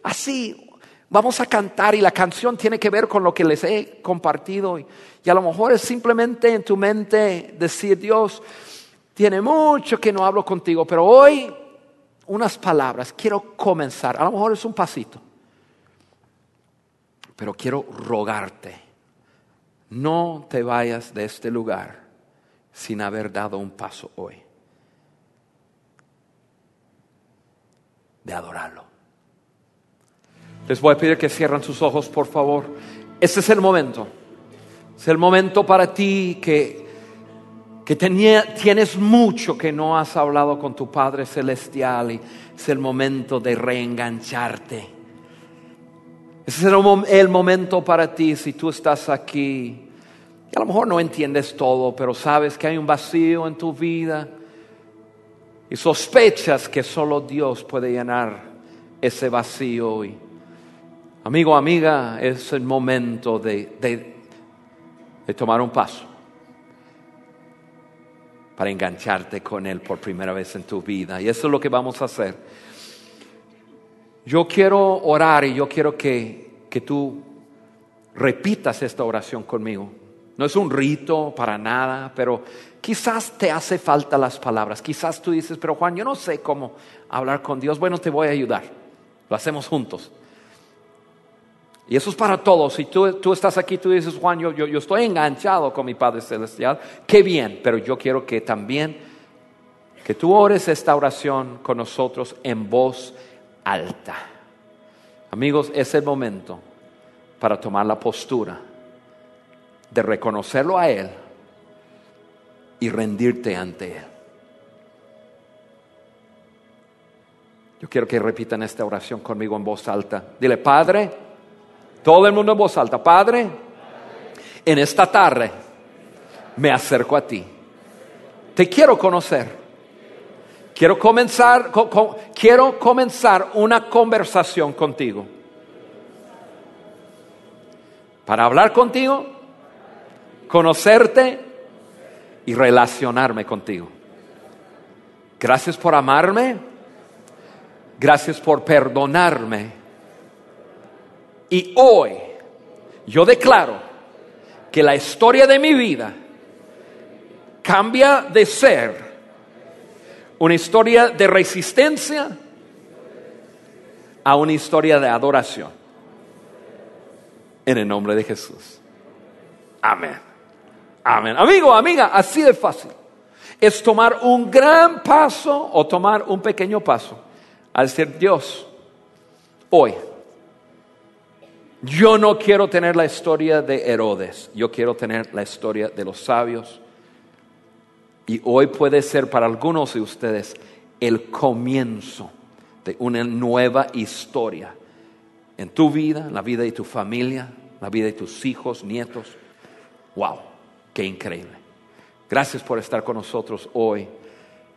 así. 0.03 0.69
Vamos 1.07 1.39
a 1.39 1.45
cantar 1.45 1.93
y 1.93 2.01
la 2.01 2.11
canción 2.11 2.57
tiene 2.57 2.79
que 2.79 2.89
ver 2.89 3.07
con 3.07 3.23
lo 3.23 3.33
que 3.33 3.45
les 3.45 3.63
he 3.63 4.01
compartido. 4.01 4.79
Y, 4.79 4.85
y 5.23 5.29
a 5.29 5.33
lo 5.33 5.41
mejor 5.41 5.71
es 5.71 5.81
simplemente 5.81 6.51
en 6.51 6.63
tu 6.63 6.75
mente 6.75 7.55
decir, 7.57 7.97
Dios, 7.97 8.41
tiene 9.13 9.39
mucho 9.39 9.99
que 9.99 10.11
no 10.11 10.25
hablo 10.25 10.43
contigo, 10.43 10.85
pero 10.85 11.05
hoy 11.05 11.53
unas 12.27 12.57
palabras, 12.57 13.13
quiero 13.13 13.55
comenzar, 13.55 14.19
a 14.19 14.23
lo 14.23 14.31
mejor 14.31 14.53
es 14.53 14.65
un 14.65 14.73
pasito, 14.73 15.21
pero 17.35 17.53
quiero 17.53 17.85
rogarte, 17.91 18.79
no 19.91 20.47
te 20.49 20.63
vayas 20.63 21.13
de 21.13 21.25
este 21.25 21.51
lugar 21.51 22.03
sin 22.71 23.01
haber 23.01 23.31
dado 23.31 23.57
un 23.57 23.71
paso 23.71 24.11
hoy, 24.15 24.41
de 28.23 28.33
adorarlo. 28.33 28.83
Les 30.67 30.81
voy 30.81 30.95
a 30.95 30.97
pedir 30.97 31.17
que 31.17 31.29
cierren 31.29 31.61
sus 31.61 31.81
ojos, 31.81 32.09
por 32.09 32.25
favor. 32.25 32.65
Este 33.21 33.39
es 33.39 33.49
el 33.49 33.61
momento. 33.61 34.07
Es 34.97 35.07
el 35.07 35.17
momento 35.17 35.63
para 35.65 35.93
ti 35.93 36.39
que 36.41 36.84
que 37.85 37.95
tienes 37.95 38.97
mucho 38.97 39.55
que 39.55 39.71
no 39.71 39.95
has 39.95 40.17
hablado 40.17 40.57
con 40.57 40.75
tu 40.75 40.89
Padre 40.89 41.23
Celestial 41.27 42.11
y 42.11 42.19
es 42.55 42.69
el 42.69 42.79
momento 42.79 43.39
de 43.39 43.53
reengancharte. 43.53 44.89
Ese 46.47 46.67
es 46.67 47.13
el, 47.13 47.29
momento 47.29 47.83
para 47.83 48.13
ti 48.13 48.35
si 48.35 48.53
tú 48.53 48.69
estás 48.69 49.07
aquí. 49.07 49.87
Y 50.51 50.55
a 50.55 50.59
lo 50.59 50.65
mejor 50.65 50.87
no 50.87 50.99
entiendes 50.99 51.55
todo, 51.55 51.95
pero 51.95 52.15
sabes 52.15 52.57
que 52.57 52.65
hay 52.65 52.77
un 52.77 52.87
vacío 52.87 53.45
en 53.45 53.55
tu 53.55 53.71
vida 53.71 54.27
y 55.69 55.75
sospechas 55.75 56.67
que 56.67 56.81
solo 56.81 57.21
Dios 57.21 57.63
puede 57.63 57.91
llenar 57.91 58.45
ese 58.99 59.29
vacío. 59.29 60.03
Y, 60.03 60.17
amigo, 61.23 61.55
amiga, 61.55 62.17
es 62.19 62.51
el 62.53 62.61
momento 62.61 63.37
de 63.37 64.15
tomar 65.35 65.61
un 65.61 65.69
paso 65.69 66.14
para 68.55 68.69
engancharte 68.69 69.41
con 69.41 69.65
Él 69.67 69.81
por 69.81 69.99
primera 69.99 70.33
vez 70.33 70.55
en 70.55 70.63
tu 70.63 70.81
vida. 70.81 71.21
Y 71.21 71.27
eso 71.27 71.47
es 71.47 71.51
lo 71.51 71.59
que 71.59 71.69
vamos 71.69 72.01
a 72.01 72.05
hacer. 72.05 72.35
Yo 74.25 74.47
quiero 74.47 75.03
orar 75.03 75.43
y 75.43 75.53
yo 75.53 75.67
quiero 75.67 75.97
que, 75.97 76.65
que 76.69 76.81
tú 76.81 77.21
repitas 78.15 78.81
esta 78.81 79.03
oración 79.03 79.43
conmigo. 79.43 79.91
No 80.37 80.45
es 80.45 80.55
un 80.55 80.69
rito 80.69 81.33
para 81.35 81.57
nada, 81.57 82.11
pero 82.13 82.43
quizás 82.81 83.37
te 83.37 83.51
hace 83.51 83.77
falta 83.77 84.17
las 84.17 84.39
palabras. 84.39 84.81
Quizás 84.81 85.21
tú 85.21 85.31
dices, 85.31 85.57
pero 85.57 85.75
Juan, 85.75 85.95
yo 85.95 86.03
no 86.03 86.15
sé 86.15 86.39
cómo 86.41 86.73
hablar 87.09 87.41
con 87.41 87.59
Dios. 87.59 87.79
Bueno, 87.79 87.97
te 87.97 88.09
voy 88.09 88.27
a 88.27 88.31
ayudar. 88.31 88.63
Lo 89.29 89.35
hacemos 89.35 89.67
juntos. 89.67 90.11
Y 91.87 91.95
eso 91.95 92.09
es 92.09 92.15
para 92.15 92.37
todos. 92.37 92.73
Si 92.73 92.85
tú, 92.85 93.13
tú 93.13 93.33
estás 93.33 93.57
aquí, 93.57 93.77
tú 93.77 93.91
dices, 93.91 94.15
Juan, 94.19 94.39
yo, 94.39 94.51
yo, 94.51 94.65
yo 94.65 94.79
estoy 94.79 95.03
enganchado 95.03 95.71
con 95.71 95.85
mi 95.85 95.93
Padre 95.93 96.21
Celestial. 96.21 96.79
Qué 97.05 97.21
bien, 97.21 97.59
pero 97.63 97.77
yo 97.77 97.97
quiero 97.97 98.25
que 98.25 98.41
también, 98.41 98.97
que 100.03 100.15
tú 100.15 100.33
ores 100.33 100.67
esta 100.67 100.95
oración 100.95 101.59
con 101.61 101.77
nosotros 101.77 102.35
en 102.43 102.69
voz 102.69 103.13
alta. 103.63 104.15
Amigos, 105.29 105.71
es 105.75 105.93
el 105.93 106.03
momento 106.03 106.59
para 107.39 107.59
tomar 107.59 107.85
la 107.85 107.99
postura 107.99 108.59
de 109.91 110.01
reconocerlo 110.01 110.77
a 110.77 110.89
Él 110.89 111.09
y 112.79 112.89
rendirte 112.89 113.55
ante 113.55 113.97
Él. 113.97 114.05
Yo 117.79 117.89
quiero 117.89 118.07
que 118.07 118.17
repitan 118.17 118.63
esta 118.63 118.83
oración 118.83 119.19
conmigo 119.19 119.55
en 119.55 119.63
voz 119.63 119.87
alta. 119.87 120.23
Dile, 120.39 120.57
Padre, 120.57 121.24
todo 122.05 122.27
el 122.27 122.33
mundo 122.33 122.51
en 122.51 122.57
voz 122.59 122.77
alta, 122.77 123.03
Padre, 123.03 123.49
en 124.63 124.77
esta 124.77 125.07
tarde 125.07 125.49
me 126.55 126.71
acerco 126.71 127.17
a 127.17 127.25
ti. 127.25 127.43
Te 128.53 128.69
quiero 128.69 128.95
conocer. 128.95 129.65
Quiero 130.75 130.99
comenzar, 130.99 131.71
quiero 132.35 132.77
comenzar 132.77 133.49
una 133.55 133.89
conversación 133.89 134.73
contigo. 134.73 135.25
Para 138.23 138.45
hablar 138.45 138.71
contigo, 138.71 139.25
conocerte 140.47 141.39
y 142.45 142.53
relacionarme 142.53 143.45
contigo. 143.45 143.89
Gracias 145.39 145.75
por 145.75 145.95
amarme. 145.95 146.55
Gracias 147.99 148.39
por 148.39 148.63
perdonarme. 148.63 149.84
Y 151.55 151.71
hoy 151.77 152.11
yo 153.07 153.23
declaro 153.23 153.79
que 154.69 154.83
la 154.83 154.93
historia 154.93 155.47
de 155.47 155.57
mi 155.57 155.73
vida 155.73 156.13
cambia 157.61 158.23
de 158.23 158.45
ser 158.45 159.15
una 160.37 160.53
historia 160.53 161.07
de 161.11 161.27
resistencia 161.27 162.37
a 164.21 164.35
una 164.35 164.51
historia 164.51 164.99
de 164.99 165.07
adoración. 165.07 165.69
En 167.65 167.77
el 167.77 167.87
nombre 167.87 168.15
de 168.15 168.25
Jesús. 168.25 168.81
Amén. 169.81 170.19
Amén. 171.05 171.37
Amigo, 171.37 171.73
amiga, 171.73 172.07
así 172.07 172.41
de 172.41 172.53
fácil. 172.53 172.91
Es 173.61 173.81
tomar 173.81 174.19
un 174.23 174.51
gran 174.51 175.01
paso 175.01 175.69
o 175.71 175.87
tomar 175.87 176.23
un 176.23 176.41
pequeño 176.41 176.81
paso 176.81 177.17
al 177.71 177.87
ser 177.87 178.19
Dios. 178.19 178.67
Hoy, 179.69 179.93
yo 181.85 182.17
no 182.17 182.37
quiero 182.37 182.67
tener 182.67 182.95
la 182.95 183.05
historia 183.05 183.61
de 183.61 183.89
Herodes, 183.89 184.49
yo 184.55 184.71
quiero 184.71 184.95
tener 184.95 185.33
la 185.33 185.43
historia 185.43 185.89
de 185.89 186.03
los 186.03 186.19
sabios. 186.19 186.81
Y 188.27 188.41
hoy 188.43 188.67
puede 188.67 189.01
ser 189.01 189.29
para 189.29 189.45
algunos 189.45 189.93
de 189.93 190.01
ustedes 190.01 190.55
el 190.99 191.29
comienzo 191.29 192.31
de 192.83 192.95
una 192.99 193.23
nueva 193.23 193.87
historia 193.93 194.73
en 195.57 195.69
tu 195.69 195.91
vida, 195.91 196.25
en 196.27 196.33
la 196.33 196.41
vida 196.41 196.63
de 196.63 196.71
tu 196.71 196.83
familia, 196.83 197.53
la 197.79 197.89
vida 197.89 198.07
de 198.07 198.13
tus 198.13 198.45
hijos, 198.45 198.83
nietos. 198.83 199.27
¡Wow! 200.15 200.39
Qué 200.93 201.03
increíble. 201.03 201.53
Gracias 202.29 202.63
por 202.63 202.79
estar 202.79 203.03
con 203.03 203.15
nosotros 203.15 203.69
hoy. 203.73 204.07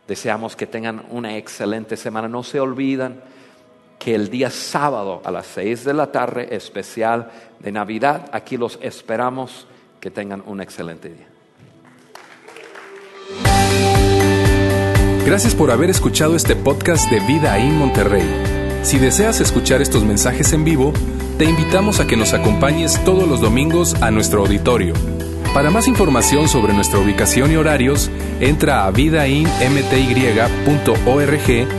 Deseamos 0.07 0.55
que 0.55 0.67
tengan 0.67 1.05
una 1.09 1.37
excelente 1.37 1.97
semana. 1.97 2.27
No 2.27 2.43
se 2.43 2.59
olviden 2.59 3.19
que 3.99 4.15
el 4.15 4.29
día 4.29 4.49
sábado 4.49 5.21
a 5.23 5.29
las 5.29 5.45
seis 5.45 5.83
de 5.83 5.93
la 5.93 6.11
tarde, 6.11 6.55
especial 6.55 7.29
de 7.59 7.71
Navidad, 7.71 8.29
aquí 8.31 8.57
los 8.57 8.79
esperamos. 8.81 9.67
Que 9.99 10.09
tengan 10.09 10.41
un 10.45 10.61
excelente 10.61 11.09
día. 11.09 11.27
Gracias 15.25 15.53
por 15.53 15.71
haber 15.71 15.89
escuchado 15.89 16.37
este 16.37 16.55
podcast 16.55 17.11
de 17.11 17.19
Vida 17.19 17.57
en 17.57 17.77
Monterrey. 17.77 18.25
Si 18.81 18.97
deseas 18.97 19.41
escuchar 19.41 19.81
estos 19.81 20.05
mensajes 20.05 20.53
en 20.53 20.63
vivo, 20.63 20.93
te 21.37 21.43
invitamos 21.43 21.99
a 21.99 22.07
que 22.07 22.15
nos 22.15 22.33
acompañes 22.33 23.03
todos 23.03 23.27
los 23.27 23.41
domingos 23.41 23.93
a 24.01 24.09
nuestro 24.09 24.39
auditorio 24.39 24.93
para 25.53 25.71
más 25.71 25.87
información 25.87 26.47
sobre 26.47 26.73
nuestra 26.73 26.99
ubicación 26.99 27.51
y 27.51 27.55
horarios, 27.55 28.11
entra 28.39 28.85
a 28.85 28.91
vidainmty.org 28.91 31.78